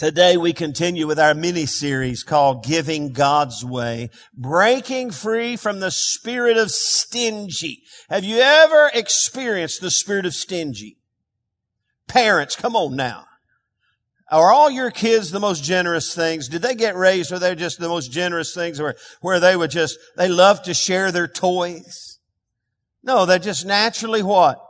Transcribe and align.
Today 0.00 0.38
we 0.38 0.54
continue 0.54 1.06
with 1.06 1.20
our 1.20 1.34
mini 1.34 1.66
series 1.66 2.22
called 2.22 2.64
Giving 2.64 3.12
God's 3.12 3.62
Way, 3.62 4.08
breaking 4.32 5.10
free 5.10 5.56
from 5.56 5.80
the 5.80 5.90
spirit 5.90 6.56
of 6.56 6.70
stingy. 6.70 7.82
Have 8.08 8.24
you 8.24 8.38
ever 8.38 8.90
experienced 8.94 9.82
the 9.82 9.90
spirit 9.90 10.24
of 10.24 10.32
stingy? 10.32 10.96
Parents, 12.08 12.56
come 12.56 12.76
on 12.76 12.96
now. 12.96 13.26
Are 14.30 14.50
all 14.50 14.70
your 14.70 14.90
kids 14.90 15.32
the 15.32 15.38
most 15.38 15.62
generous 15.62 16.14
things? 16.14 16.48
Did 16.48 16.62
they 16.62 16.74
get 16.74 16.96
raised 16.96 17.30
where 17.30 17.38
they're 17.38 17.54
just 17.54 17.78
the 17.78 17.86
most 17.86 18.10
generous 18.10 18.54
things 18.54 18.80
where, 18.80 18.94
where 19.20 19.38
they 19.38 19.54
would 19.54 19.70
just, 19.70 19.98
they 20.16 20.28
love 20.28 20.62
to 20.62 20.72
share 20.72 21.12
their 21.12 21.28
toys? 21.28 22.20
No, 23.02 23.26
they're 23.26 23.38
just 23.38 23.66
naturally 23.66 24.22
what? 24.22 24.66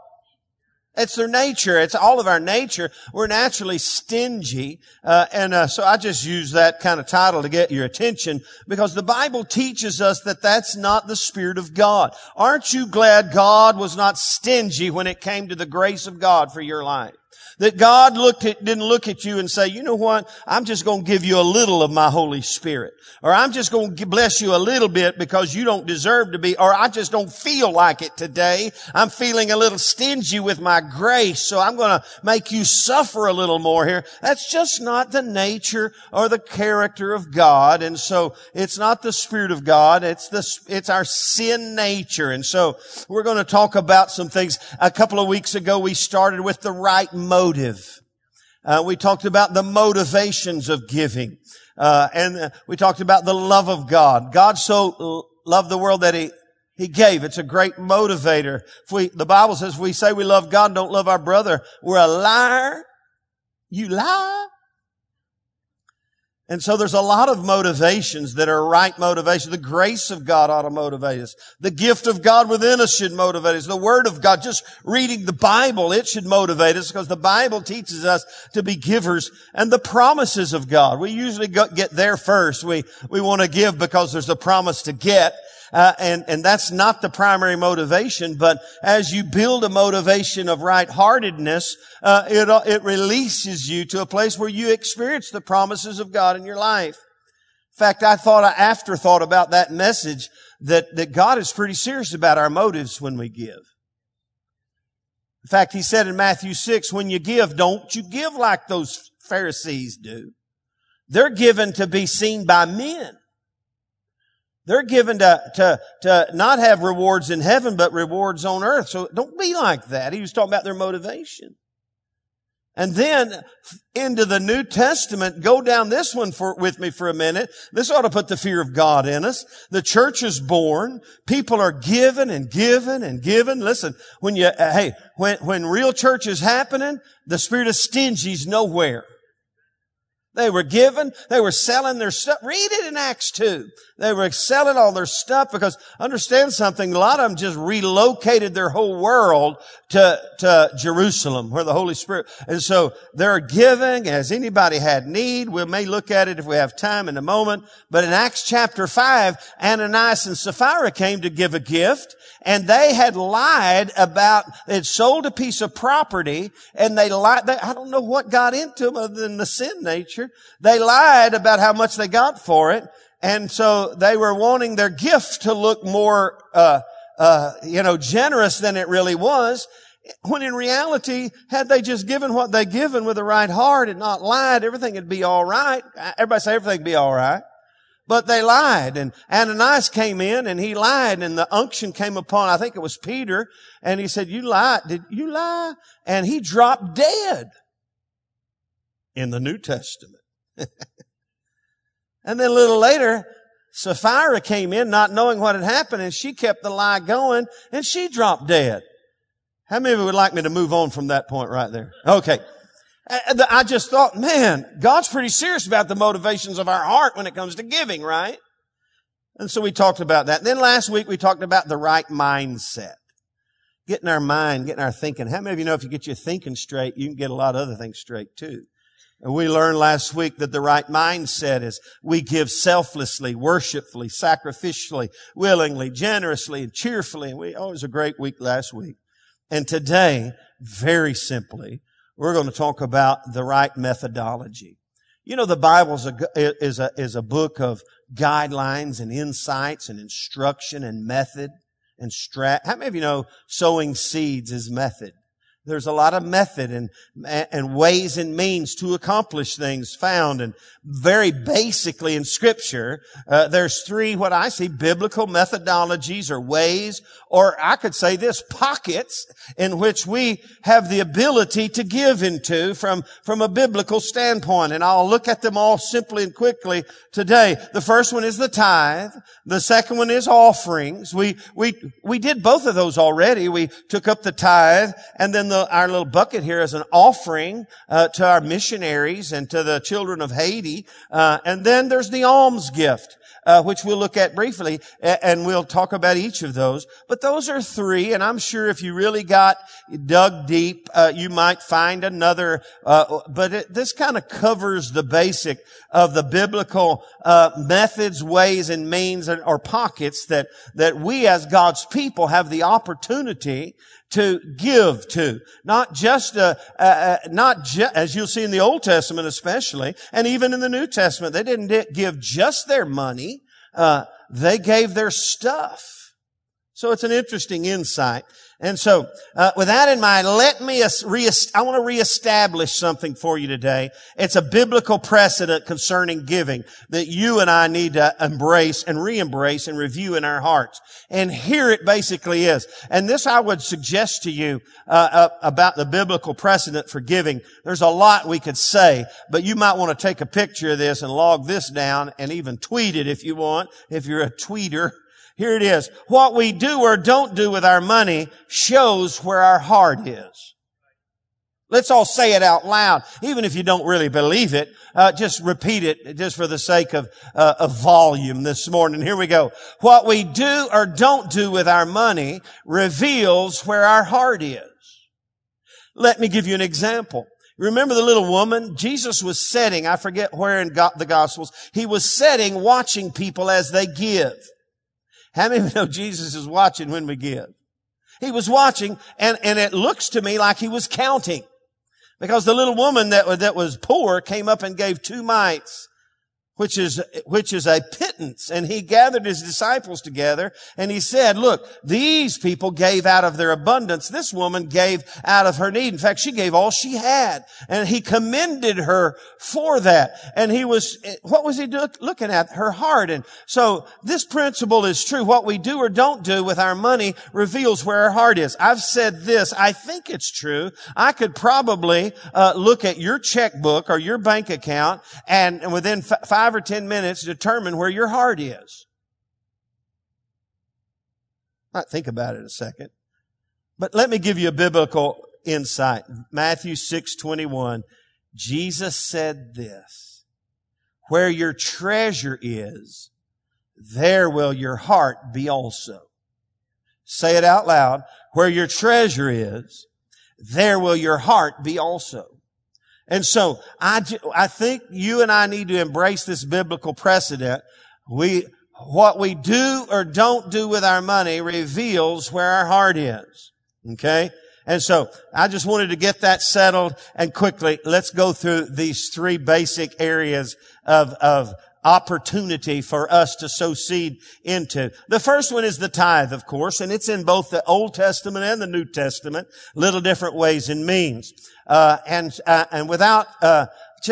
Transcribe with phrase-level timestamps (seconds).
[0.97, 1.79] It's their nature.
[1.79, 2.91] It's all of our nature.
[3.13, 4.81] We're naturally stingy.
[5.05, 8.41] Uh, and uh, so I just use that kind of title to get your attention
[8.67, 12.15] because the Bible teaches us that that's not the Spirit of God.
[12.37, 16.53] Aren't you glad God was not stingy when it came to the grace of God
[16.53, 17.15] for your life?
[17.61, 20.27] That God looked at, didn't look at you and say, you know what?
[20.47, 22.95] I'm just going to give you a little of my Holy Spirit.
[23.23, 26.39] Or I'm just going to bless you a little bit because you don't deserve to
[26.39, 28.73] be, or I just don't feel like it today.
[28.95, 31.41] I'm feeling a little stingy with my grace.
[31.41, 34.07] So I'm going to make you suffer a little more here.
[34.23, 37.83] That's just not the nature or the character of God.
[37.83, 40.03] And so it's not the Spirit of God.
[40.03, 42.31] It's the, it's our sin nature.
[42.31, 44.59] And so we're going to talk about some things.
[44.81, 48.01] A couple of weeks ago, we started with the right motive motive.
[48.65, 51.37] Uh, we talked about the motivations of giving.
[51.77, 54.33] Uh, and we talked about the love of God.
[54.33, 56.31] God so loved the world that he,
[56.77, 57.25] he gave.
[57.25, 58.61] It's a great motivator.
[58.85, 61.63] If we, the Bible says if we say we love God, don't love our brother,
[61.83, 62.85] we're a liar.
[63.69, 64.47] You lie.
[66.51, 69.53] And so there's a lot of motivations that are right motivations.
[69.53, 71.37] The grace of God ought to motivate us.
[71.61, 73.69] The gift of God within us should motivate us.
[73.69, 77.63] The Word of God, just reading the Bible, it should motivate us because the Bible
[77.63, 80.99] teaches us to be givers and the promises of God.
[80.99, 82.65] We usually get there first.
[82.65, 85.35] We, we want to give because there's a promise to get.
[85.73, 88.35] Uh, and and that's not the primary motivation.
[88.37, 94.07] But as you build a motivation of right-heartedness, uh, it it releases you to a
[94.07, 96.97] place where you experience the promises of God in your life.
[96.97, 100.29] In fact, I thought I afterthought about that message
[100.61, 103.61] that that God is pretty serious about our motives when we give.
[105.45, 109.11] In fact, He said in Matthew six, "When you give, don't you give like those
[109.23, 110.33] Pharisees do."
[111.09, 113.20] They're given to be seen by men.
[114.71, 118.89] They're given to, to, to not have rewards in heaven, but rewards on earth.
[118.89, 120.13] So don't be like that.
[120.13, 121.57] He was talking about their motivation.
[122.77, 123.43] And then
[123.97, 127.51] into the New Testament, go down this one for, with me for a minute.
[127.73, 129.45] This ought to put the fear of God in us.
[129.73, 131.01] The church is born.
[131.27, 133.59] People are given and given and given.
[133.59, 138.47] Listen, when you, uh, hey, when, when real church is happening, the spirit of stingy's
[138.47, 139.05] nowhere.
[140.41, 142.39] They were given, they were selling their stuff.
[142.43, 143.69] Read it in Acts 2.
[144.01, 148.55] They were selling all their stuff because understand something, a lot of them just relocated
[148.55, 149.59] their whole world
[149.91, 155.51] to, to Jerusalem where the Holy Spirit, and so they're giving as anybody had need.
[155.51, 158.43] We may look at it if we have time in a moment, but in Acts
[158.43, 164.47] chapter 5, Ananias and Sapphira came to give a gift and they had lied about,
[164.67, 168.31] they had sold a piece of property and they lied, they, I don't know what
[168.31, 170.30] got into them other than the sin nature.
[170.61, 172.85] They lied about how much they got for it.
[173.23, 176.81] And so they were wanting their gift to look more, uh,
[177.19, 179.69] uh, you know, generous than it really was.
[180.23, 183.99] When in reality, had they just given what they given with the right heart and
[183.99, 185.85] not lied, everything would be all right.
[186.17, 187.43] Everybody say everything would be all right.
[188.07, 192.49] But they lied and Ananias came in and he lied and the unction came upon,
[192.49, 193.49] I think it was Peter,
[193.83, 194.81] and he said, you lied.
[194.89, 195.75] Did you lie?
[196.07, 197.51] And he dropped dead
[199.15, 200.20] in the New Testament.
[202.25, 203.25] and then a little later,
[203.73, 207.85] Sapphira came in not knowing what had happened and she kept the lie going and
[207.85, 208.83] she dropped dead.
[209.67, 211.93] How many of you would like me to move on from that point right there?
[212.05, 212.41] Okay.
[213.09, 217.17] Uh, uh, I just thought, man, God's pretty serious about the motivations of our heart
[217.17, 218.39] when it comes to giving, right?
[219.39, 220.45] And so we talked about that.
[220.45, 222.95] then last week we talked about the right mindset.
[223.87, 225.29] Getting our mind, getting our thinking.
[225.29, 227.35] How many of you know if you get your thinking straight, you can get a
[227.35, 228.65] lot of other things straight too?
[229.23, 235.91] We learned last week that the right mindset is we give selflessly, worshipfully, sacrificially, willingly,
[235.91, 237.31] generously, and cheerfully.
[237.31, 238.97] And we, oh, it was a great week last week.
[239.51, 241.83] And today, very simply,
[242.17, 244.79] we're going to talk about the right methodology.
[245.25, 247.83] You know, the Bible is a, is a, is a book of
[248.15, 251.51] guidelines and insights and instruction and method
[251.99, 252.61] and strat.
[252.65, 255.13] How many of you know sowing seeds is method?
[255.67, 256.89] There's a lot of method and,
[257.27, 263.83] and ways and means to accomplish things found and very basically in scripture, uh, there's
[263.83, 269.27] three what I see biblical methodologies or ways, or I could say this pockets
[269.59, 274.73] in which we have the ability to give into from, from a biblical standpoint.
[274.73, 277.57] And I'll look at them all simply and quickly today.
[277.75, 279.11] The first one is the tithe.
[279.45, 281.15] The second one is offerings.
[281.15, 283.51] We, we, we did both of those already.
[283.51, 287.67] We took up the tithe and then the, our little bucket here as an offering,
[287.89, 292.25] uh, to our missionaries and to the children of Haiti uh, and then there's the
[292.25, 293.17] alms gift.
[293.47, 296.87] Uh, which we'll look at briefly, and we'll talk about each of those.
[297.09, 299.57] But those are three, and I'm sure if you really got
[300.05, 302.61] dug deep, uh, you might find another.
[302.85, 305.59] Uh, but it, this kind of covers the basic
[305.91, 311.87] of the biblical uh, methods, ways, and means, or pockets that that we as God's
[311.87, 313.75] people have the opportunity
[314.11, 315.41] to give to.
[315.65, 319.95] Not just, uh, uh, uh not ju- as you'll see in the Old Testament especially,
[320.13, 323.43] and even in the New Testament, they didn't give just their money,
[323.75, 326.13] uh, they gave their stuff.
[326.75, 328.25] So it's an interesting insight.
[328.63, 333.15] And so, uh, with that in mind, let me, re- I want to reestablish something
[333.15, 333.89] for you today.
[334.19, 339.67] It's a biblical precedent concerning giving that you and I need to embrace and re-embrace
[339.67, 340.79] and review in our hearts.
[341.09, 342.67] And here it basically is.
[342.91, 347.41] And this I would suggest to you, uh, uh, about the biblical precedent for giving.
[347.65, 350.79] There's a lot we could say, but you might want to take a picture of
[350.79, 354.31] this and log this down and even tweet it if you want, if you're a
[354.31, 354.91] tweeter.
[355.41, 355.89] Here it is.
[356.09, 360.55] What we do or don't do with our money shows where our heart is.
[361.71, 364.69] Let's all say it out loud, even if you don't really believe it.
[364.95, 369.01] Uh, just repeat it, just for the sake of uh, of volume this morning.
[369.01, 369.51] Here we go.
[369.81, 374.61] What we do or don't do with our money reveals where our heart is.
[375.97, 377.27] Let me give you an example.
[377.57, 378.77] Remember the little woman?
[378.77, 383.71] Jesus was sitting, I forget where in the Gospels, he was sitting watching people as
[383.71, 384.35] they give.
[385.35, 387.47] How many of you know Jesus is watching when we give?
[388.21, 391.45] He was watching and, and it looks to me like he was counting.
[392.19, 395.89] Because the little woman that, that was poor came up and gave two mites
[396.61, 398.51] which is, which is a pittance.
[398.51, 403.39] And he gathered his disciples together and he said, look, these people gave out of
[403.39, 404.11] their abundance.
[404.11, 405.95] This woman gave out of her need.
[405.95, 410.33] In fact, she gave all she had and he commended her for that.
[410.37, 412.51] And he was, what was he do, looking at?
[412.51, 413.09] Her heart.
[413.09, 415.25] And so this principle is true.
[415.25, 418.55] What we do or don't do with our money reveals where our heart is.
[418.61, 419.55] I've said this.
[419.55, 420.73] I think it's true.
[420.95, 426.01] I could probably uh, look at your checkbook or your bank account and, and within
[426.01, 428.87] f- five five or ten minutes determine where your heart is.
[431.73, 432.91] Might think about it a second.
[433.79, 436.03] But let me give you a biblical insight.
[436.33, 437.85] Matthew 6, 21.
[438.35, 440.25] Jesus said this,
[441.09, 443.11] where your treasure is,
[443.77, 446.01] there will your heart be also.
[447.05, 448.03] Say it out loud.
[448.33, 449.87] Where your treasure is,
[450.39, 452.27] there will your heart be also.
[453.11, 454.03] And so I,
[454.35, 457.63] I think you and I need to embrace this biblical precedent.
[458.09, 458.47] We,
[458.87, 463.53] what we do or don't do with our money reveals where our heart is.
[463.93, 464.31] Okay?
[464.67, 469.11] And so I just wanted to get that settled and quickly let's go through these
[469.13, 470.55] three basic areas
[470.87, 471.53] of, of
[471.83, 474.93] opportunity for us to sow seed into.
[475.09, 478.45] The first one is the tithe, of course, and it's in both the Old Testament
[478.45, 481.33] and the New Testament, little different ways and means.
[481.71, 483.67] Uh, and uh, and without uh,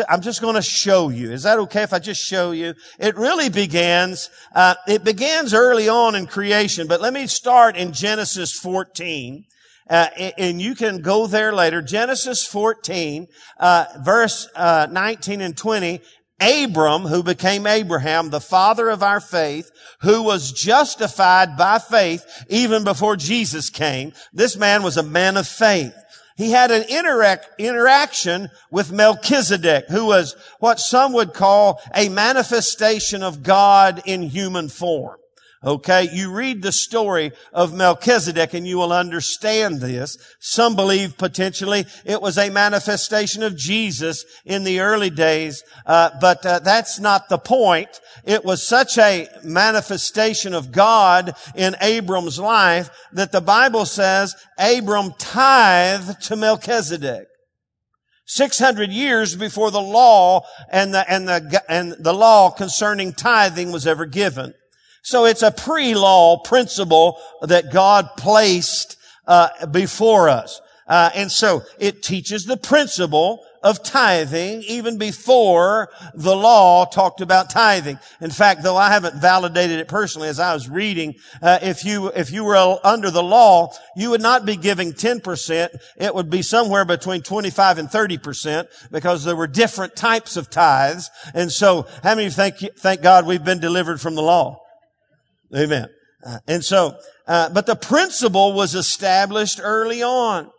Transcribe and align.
I'm 0.07 0.21
just 0.21 0.41
going 0.41 0.55
to 0.55 0.61
show 0.61 1.09
you. 1.09 1.31
Is 1.31 1.43
that 1.43 1.59
okay 1.59 1.83
if 1.83 1.93
I 1.93 1.99
just 1.99 2.23
show 2.23 2.51
you? 2.51 2.73
It 2.99 3.17
really 3.17 3.49
begins, 3.49 4.29
uh, 4.53 4.75
it 4.87 5.03
begins 5.03 5.53
early 5.53 5.89
on 5.89 6.15
in 6.15 6.27
creation, 6.27 6.87
but 6.87 7.01
let 7.01 7.13
me 7.13 7.27
start 7.27 7.75
in 7.75 7.91
Genesis 7.91 8.53
14. 8.53 9.45
Uh, 9.89 10.07
and 10.37 10.61
you 10.61 10.75
can 10.75 11.01
go 11.01 11.25
there 11.25 11.51
later. 11.51 11.81
Genesis 11.81 12.45
14, 12.45 13.27
uh, 13.59 13.85
verse 14.01 14.47
uh, 14.55 14.87
19 14.91 15.41
and 15.41 15.57
20. 15.57 16.01
Abram, 16.41 17.01
who 17.01 17.21
became 17.21 17.67
Abraham, 17.67 18.29
the 18.29 18.39
father 18.39 18.87
of 18.89 19.03
our 19.03 19.19
faith, 19.19 19.71
who 20.01 20.23
was 20.23 20.53
justified 20.53 21.57
by 21.57 21.79
faith 21.79 22.45
even 22.47 22.85
before 22.85 23.17
Jesus 23.17 23.69
came. 23.69 24.13
This 24.31 24.55
man 24.55 24.81
was 24.81 24.95
a 24.95 25.03
man 25.03 25.35
of 25.35 25.47
faith. 25.47 25.93
He 26.39 26.51
had 26.51 26.71
an 26.71 26.83
interac- 26.83 27.57
interaction 27.57 28.49
with 28.71 28.93
Melchizedek, 28.93 29.89
who 29.89 30.05
was 30.05 30.37
what 30.59 30.79
some 30.79 31.11
would 31.11 31.33
call 31.33 31.81
a 31.93 32.07
manifestation 32.07 33.23
of 33.23 33.43
God 33.43 34.01
in 34.05 34.21
human 34.21 34.69
form. 34.69 35.17
Okay, 35.61 36.07
you 36.13 36.31
read 36.31 36.61
the 36.61 36.71
story 36.71 37.33
of 37.51 37.73
Melchizedek 37.73 38.53
and 38.53 38.65
you 38.65 38.77
will 38.77 38.93
understand 38.93 39.81
this. 39.81 40.17
Some 40.39 40.73
believe 40.77 41.17
potentially 41.17 41.85
it 42.05 42.21
was 42.21 42.37
a 42.37 42.49
manifestation 42.49 43.43
of 43.43 43.57
Jesus 43.57 44.23
in 44.45 44.63
the 44.63 44.79
early 44.79 45.09
days, 45.09 45.61
uh, 45.85 46.11
but 46.21 46.45
uh, 46.45 46.59
that's 46.59 46.97
not 46.97 47.27
the 47.27 47.37
point. 47.37 47.89
It 48.23 48.45
was 48.45 48.65
such 48.65 48.97
a 48.97 49.27
manifestation 49.43 50.53
of 50.53 50.71
God 50.71 51.35
in 51.55 51.75
Abram's 51.81 52.39
life 52.39 52.89
that 53.11 53.33
the 53.33 53.41
Bible 53.41 53.85
says 53.85 54.35
Abram 54.57 55.11
tithed 55.17 56.21
to 56.21 56.37
Melchizedek. 56.37 57.27
600 58.27 58.91
years 58.91 59.35
before 59.35 59.71
the 59.71 59.81
law 59.81 60.45
and 60.71 60.93
the, 60.93 61.11
and 61.11 61.27
the, 61.27 61.63
and 61.67 61.95
the 61.99 62.13
law 62.13 62.49
concerning 62.49 63.11
tithing 63.11 63.73
was 63.73 63.85
ever 63.85 64.05
given. 64.05 64.53
So 65.09 65.25
it's 65.25 65.41
a 65.41 65.49
pre-law 65.49 66.37
principle 66.37 67.19
that 67.41 67.71
God 67.73 68.11
placed 68.15 68.95
uh, 69.25 69.65
before 69.65 70.29
us. 70.29 70.61
Uh, 70.87 71.09
and 71.15 71.31
so 71.31 71.63
it 71.79 72.03
teaches 72.03 72.45
the 72.45 72.57
principle 72.57 73.43
of 73.63 73.81
tithing 73.81 74.61
even 74.67 74.99
before 74.99 75.89
the 76.13 76.35
law 76.35 76.85
talked 76.85 77.21
about 77.21 77.49
tithing. 77.49 77.97
In 78.21 78.29
fact, 78.29 78.61
though 78.61 78.77
I 78.77 78.91
haven't 78.91 79.19
validated 79.19 79.79
it 79.79 79.87
personally 79.87 80.27
as 80.27 80.39
I 80.39 80.53
was 80.53 80.69
reading, 80.69 81.15
uh, 81.41 81.57
if 81.63 81.83
you, 81.83 82.09
if 82.09 82.31
you 82.31 82.43
were 82.43 82.77
under 82.83 83.09
the 83.09 83.23
law, 83.23 83.73
you 83.95 84.11
would 84.11 84.21
not 84.21 84.45
be 84.45 84.57
giving 84.57 84.93
10%. 84.93 85.69
It 85.97 86.13
would 86.13 86.29
be 86.29 86.43
somewhere 86.43 86.85
between 86.85 87.23
25 87.23 87.79
and 87.79 87.89
30% 87.89 88.67
because 88.91 89.23
there 89.23 89.35
were 89.35 89.47
different 89.47 89.95
types 89.95 90.37
of 90.37 90.51
tithes. 90.51 91.09
And 91.33 91.51
so 91.51 91.87
how 92.03 92.13
many 92.13 92.29
thank, 92.29 92.57
thank 92.77 93.01
God 93.01 93.25
we've 93.25 93.43
been 93.43 93.59
delivered 93.59 93.99
from 93.99 94.13
the 94.13 94.21
law? 94.21 94.67
Amen. 95.55 95.87
Uh, 96.25 96.39
and 96.47 96.63
so, 96.63 96.97
uh, 97.27 97.49
but 97.49 97.65
the 97.65 97.75
principle 97.75 98.53
was 98.53 98.75
established 98.75 99.59
early 99.61 100.03
on. 100.03 100.51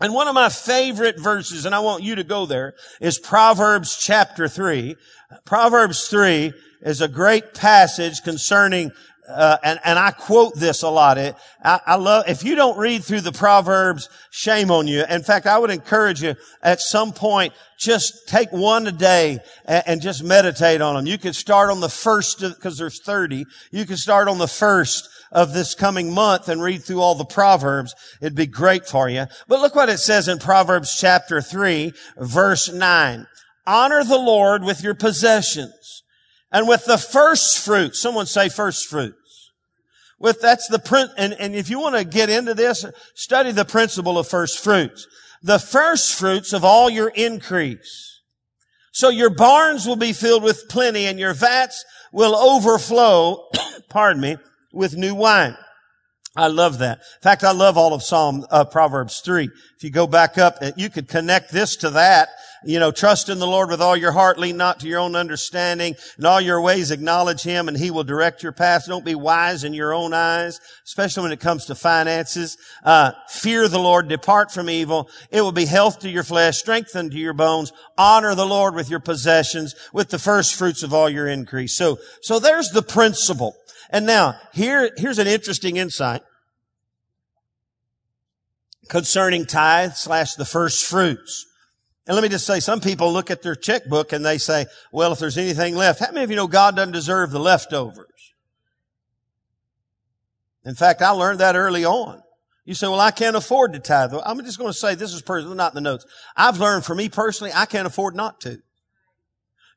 And 0.00 0.14
one 0.14 0.28
of 0.28 0.34
my 0.34 0.48
favorite 0.48 1.18
verses, 1.18 1.66
and 1.66 1.74
I 1.74 1.80
want 1.80 2.04
you 2.04 2.14
to 2.14 2.24
go 2.24 2.46
there, 2.46 2.74
is 3.00 3.18
Proverbs 3.18 3.98
chapter 4.00 4.46
3. 4.46 4.96
Proverbs 5.44 6.06
3 6.08 6.52
is 6.82 7.00
a 7.00 7.08
great 7.08 7.52
passage 7.52 8.22
concerning 8.22 8.92
uh, 9.28 9.58
and, 9.62 9.78
and 9.84 9.98
I 9.98 10.10
quote 10.10 10.54
this 10.54 10.82
a 10.82 10.88
lot. 10.88 11.18
It, 11.18 11.36
I, 11.62 11.80
I, 11.86 11.94
love, 11.96 12.24
if 12.28 12.44
you 12.44 12.54
don't 12.54 12.78
read 12.78 13.04
through 13.04 13.20
the 13.20 13.32
Proverbs, 13.32 14.08
shame 14.30 14.70
on 14.70 14.86
you. 14.86 15.04
In 15.08 15.22
fact, 15.22 15.46
I 15.46 15.58
would 15.58 15.70
encourage 15.70 16.22
you 16.22 16.34
at 16.62 16.80
some 16.80 17.12
point, 17.12 17.52
just 17.78 18.28
take 18.28 18.50
one 18.52 18.86
a 18.86 18.92
day 18.92 19.38
and, 19.66 19.82
and 19.86 20.02
just 20.02 20.24
meditate 20.24 20.80
on 20.80 20.94
them. 20.94 21.06
You 21.06 21.18
could 21.18 21.34
start 21.34 21.70
on 21.70 21.80
the 21.80 21.88
first, 21.88 22.40
because 22.40 22.78
there's 22.78 23.00
30. 23.00 23.44
You 23.70 23.84
could 23.84 23.98
start 23.98 24.28
on 24.28 24.38
the 24.38 24.48
first 24.48 25.08
of 25.30 25.52
this 25.52 25.74
coming 25.74 26.12
month 26.12 26.48
and 26.48 26.62
read 26.62 26.82
through 26.82 27.00
all 27.00 27.14
the 27.14 27.24
Proverbs. 27.24 27.94
It'd 28.20 28.34
be 28.34 28.46
great 28.46 28.86
for 28.86 29.08
you. 29.08 29.26
But 29.46 29.60
look 29.60 29.74
what 29.74 29.90
it 29.90 29.98
says 29.98 30.28
in 30.28 30.38
Proverbs 30.38 30.98
chapter 30.98 31.40
3, 31.40 31.92
verse 32.16 32.72
9. 32.72 33.26
Honor 33.66 34.04
the 34.04 34.18
Lord 34.18 34.64
with 34.64 34.82
your 34.82 34.94
possessions 34.94 36.02
and 36.50 36.66
with 36.66 36.86
the 36.86 36.96
first 36.96 37.58
fruit. 37.58 37.94
Someone 37.94 38.26
say 38.26 38.48
first 38.48 38.86
fruits. 38.86 39.17
With 40.18 40.40
that's 40.40 40.68
the 40.68 40.78
print, 40.78 41.10
and, 41.16 41.32
and 41.34 41.54
if 41.54 41.70
you 41.70 41.78
want 41.78 41.94
to 41.94 42.04
get 42.04 42.28
into 42.28 42.54
this, 42.54 42.84
study 43.14 43.52
the 43.52 43.64
principle 43.64 44.18
of 44.18 44.26
first 44.26 44.58
fruits. 44.58 45.06
The 45.42 45.58
first 45.58 46.14
fruits 46.14 46.52
of 46.52 46.64
all 46.64 46.90
your 46.90 47.08
increase. 47.08 48.20
So 48.92 49.10
your 49.10 49.30
barns 49.30 49.86
will 49.86 49.96
be 49.96 50.12
filled 50.12 50.42
with 50.42 50.68
plenty 50.68 51.06
and 51.06 51.20
your 51.20 51.34
vats 51.34 51.84
will 52.12 52.34
overflow, 52.34 53.48
pardon 53.88 54.20
me, 54.20 54.36
with 54.72 54.96
new 54.96 55.14
wine. 55.14 55.56
I 56.34 56.48
love 56.48 56.78
that. 56.78 56.98
In 56.98 57.22
fact, 57.22 57.44
I 57.44 57.52
love 57.52 57.76
all 57.76 57.94
of 57.94 58.02
Psalm, 58.02 58.44
uh, 58.50 58.64
Proverbs 58.64 59.20
3. 59.20 59.50
If 59.76 59.84
you 59.84 59.90
go 59.90 60.06
back 60.06 60.38
up, 60.38 60.58
you 60.76 60.90
could 60.90 61.08
connect 61.08 61.52
this 61.52 61.76
to 61.76 61.90
that. 61.90 62.28
You 62.64 62.80
know, 62.80 62.90
trust 62.90 63.28
in 63.28 63.38
the 63.38 63.46
Lord 63.46 63.70
with 63.70 63.80
all 63.80 63.96
your 63.96 64.12
heart, 64.12 64.38
lean 64.38 64.56
not 64.56 64.80
to 64.80 64.88
your 64.88 65.00
own 65.00 65.14
understanding. 65.14 65.94
In 66.18 66.26
all 66.26 66.40
your 66.40 66.60
ways 66.60 66.90
acknowledge 66.90 67.42
Him 67.42 67.68
and 67.68 67.76
He 67.76 67.90
will 67.90 68.04
direct 68.04 68.42
your 68.42 68.52
path. 68.52 68.86
Don't 68.86 69.04
be 69.04 69.14
wise 69.14 69.64
in 69.64 69.74
your 69.74 69.92
own 69.92 70.12
eyes, 70.12 70.60
especially 70.84 71.22
when 71.22 71.32
it 71.32 71.40
comes 71.40 71.66
to 71.66 71.74
finances. 71.74 72.56
Uh, 72.84 73.12
fear 73.28 73.68
the 73.68 73.78
Lord, 73.78 74.08
depart 74.08 74.50
from 74.50 74.68
evil. 74.68 75.08
It 75.30 75.40
will 75.42 75.52
be 75.52 75.66
health 75.66 76.00
to 76.00 76.10
your 76.10 76.24
flesh, 76.24 76.58
strength 76.58 76.92
to 76.92 77.08
your 77.10 77.34
bones. 77.34 77.72
Honor 77.96 78.34
the 78.34 78.46
Lord 78.46 78.74
with 78.74 78.90
your 78.90 79.00
possessions, 79.00 79.74
with 79.92 80.10
the 80.10 80.18
first 80.18 80.54
fruits 80.54 80.82
of 80.82 80.92
all 80.92 81.08
your 81.08 81.28
increase. 81.28 81.76
So, 81.76 81.98
so 82.22 82.38
there's 82.38 82.70
the 82.70 82.82
principle. 82.82 83.54
And 83.90 84.04
now, 84.04 84.34
here, 84.52 84.90
here's 84.96 85.18
an 85.18 85.26
interesting 85.26 85.76
insight 85.76 86.22
concerning 88.88 89.46
tithe 89.46 89.92
slash 89.94 90.34
the 90.34 90.44
first 90.44 90.84
fruits. 90.84 91.46
And 92.08 92.14
let 92.14 92.22
me 92.22 92.30
just 92.30 92.46
say, 92.46 92.58
some 92.58 92.80
people 92.80 93.12
look 93.12 93.30
at 93.30 93.42
their 93.42 93.54
checkbook 93.54 94.14
and 94.14 94.24
they 94.24 94.38
say, 94.38 94.64
well, 94.90 95.12
if 95.12 95.18
there's 95.18 95.36
anything 95.36 95.76
left, 95.76 96.00
how 96.00 96.10
many 96.10 96.24
of 96.24 96.30
you 96.30 96.36
know 96.36 96.46
God 96.46 96.74
doesn't 96.74 96.92
deserve 96.92 97.30
the 97.30 97.38
leftovers? 97.38 98.06
In 100.64 100.74
fact, 100.74 101.02
I 101.02 101.10
learned 101.10 101.40
that 101.40 101.54
early 101.54 101.84
on. 101.84 102.22
You 102.64 102.72
say, 102.72 102.88
well, 102.88 103.00
I 103.00 103.10
can't 103.10 103.36
afford 103.36 103.74
to 103.74 103.78
tithe. 103.78 104.14
I'm 104.24 104.42
just 104.42 104.58
going 104.58 104.72
to 104.72 104.78
say 104.78 104.94
this 104.94 105.12
is 105.12 105.20
personal, 105.20 105.54
not 105.54 105.72
in 105.72 105.74
the 105.76 105.90
notes. 105.90 106.06
I've 106.34 106.58
learned 106.58 106.86
for 106.86 106.94
me 106.94 107.10
personally, 107.10 107.52
I 107.54 107.66
can't 107.66 107.86
afford 107.86 108.16
not 108.16 108.40
to. 108.40 108.58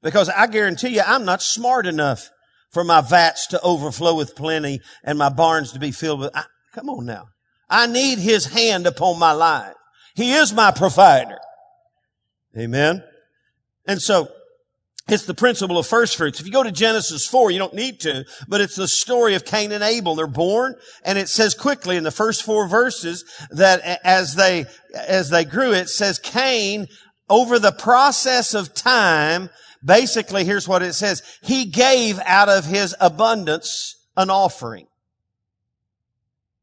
Because 0.01 0.29
I 0.29 0.47
guarantee 0.47 0.95
you, 0.95 1.01
I'm 1.05 1.25
not 1.25 1.41
smart 1.41 1.85
enough 1.85 2.29
for 2.69 2.85
my 2.85 3.01
vats 3.01 3.47
to 3.47 3.59
overflow 3.61 4.15
with 4.15 4.37
plenty 4.37 4.79
and 5.03 5.17
my 5.17 5.29
barns 5.29 5.73
to 5.73 5.79
be 5.79 5.91
filled 5.91 6.21
with. 6.21 6.35
I, 6.35 6.45
come 6.73 6.89
on 6.89 7.05
now. 7.05 7.25
I 7.69 7.87
need 7.87 8.19
his 8.19 8.45
hand 8.45 8.87
upon 8.87 9.19
my 9.19 9.33
life. 9.33 9.75
He 10.15 10.31
is 10.31 10.53
my 10.53 10.71
provider. 10.71 11.39
Amen. 12.57 13.03
And 13.87 14.01
so 14.01 14.29
it's 15.07 15.25
the 15.25 15.33
principle 15.33 15.77
of 15.77 15.87
first 15.87 16.17
fruits. 16.17 16.39
If 16.39 16.45
you 16.45 16.51
go 16.51 16.63
to 16.63 16.71
Genesis 16.71 17.25
4, 17.27 17.51
you 17.51 17.59
don't 17.59 17.73
need 17.73 17.99
to, 18.01 18.25
but 18.47 18.61
it's 18.61 18.75
the 18.75 18.87
story 18.87 19.35
of 19.35 19.45
Cain 19.45 19.71
and 19.71 19.83
Abel. 19.83 20.15
They're 20.15 20.27
born 20.27 20.75
and 21.03 21.17
it 21.17 21.29
says 21.29 21.53
quickly 21.53 21.97
in 21.97 22.03
the 22.03 22.11
first 22.11 22.43
four 22.43 22.67
verses 22.67 23.25
that 23.51 23.99
as 24.03 24.35
they, 24.35 24.65
as 24.95 25.29
they 25.29 25.45
grew, 25.45 25.73
it 25.73 25.89
says 25.89 26.19
Cain 26.19 26.87
over 27.29 27.59
the 27.59 27.71
process 27.71 28.53
of 28.53 28.73
time 28.73 29.49
Basically, 29.83 30.45
here's 30.45 30.67
what 30.67 30.83
it 30.83 30.93
says. 30.93 31.23
He 31.41 31.65
gave 31.65 32.19
out 32.25 32.49
of 32.49 32.65
his 32.65 32.95
abundance 32.99 33.95
an 34.15 34.29
offering. 34.29 34.87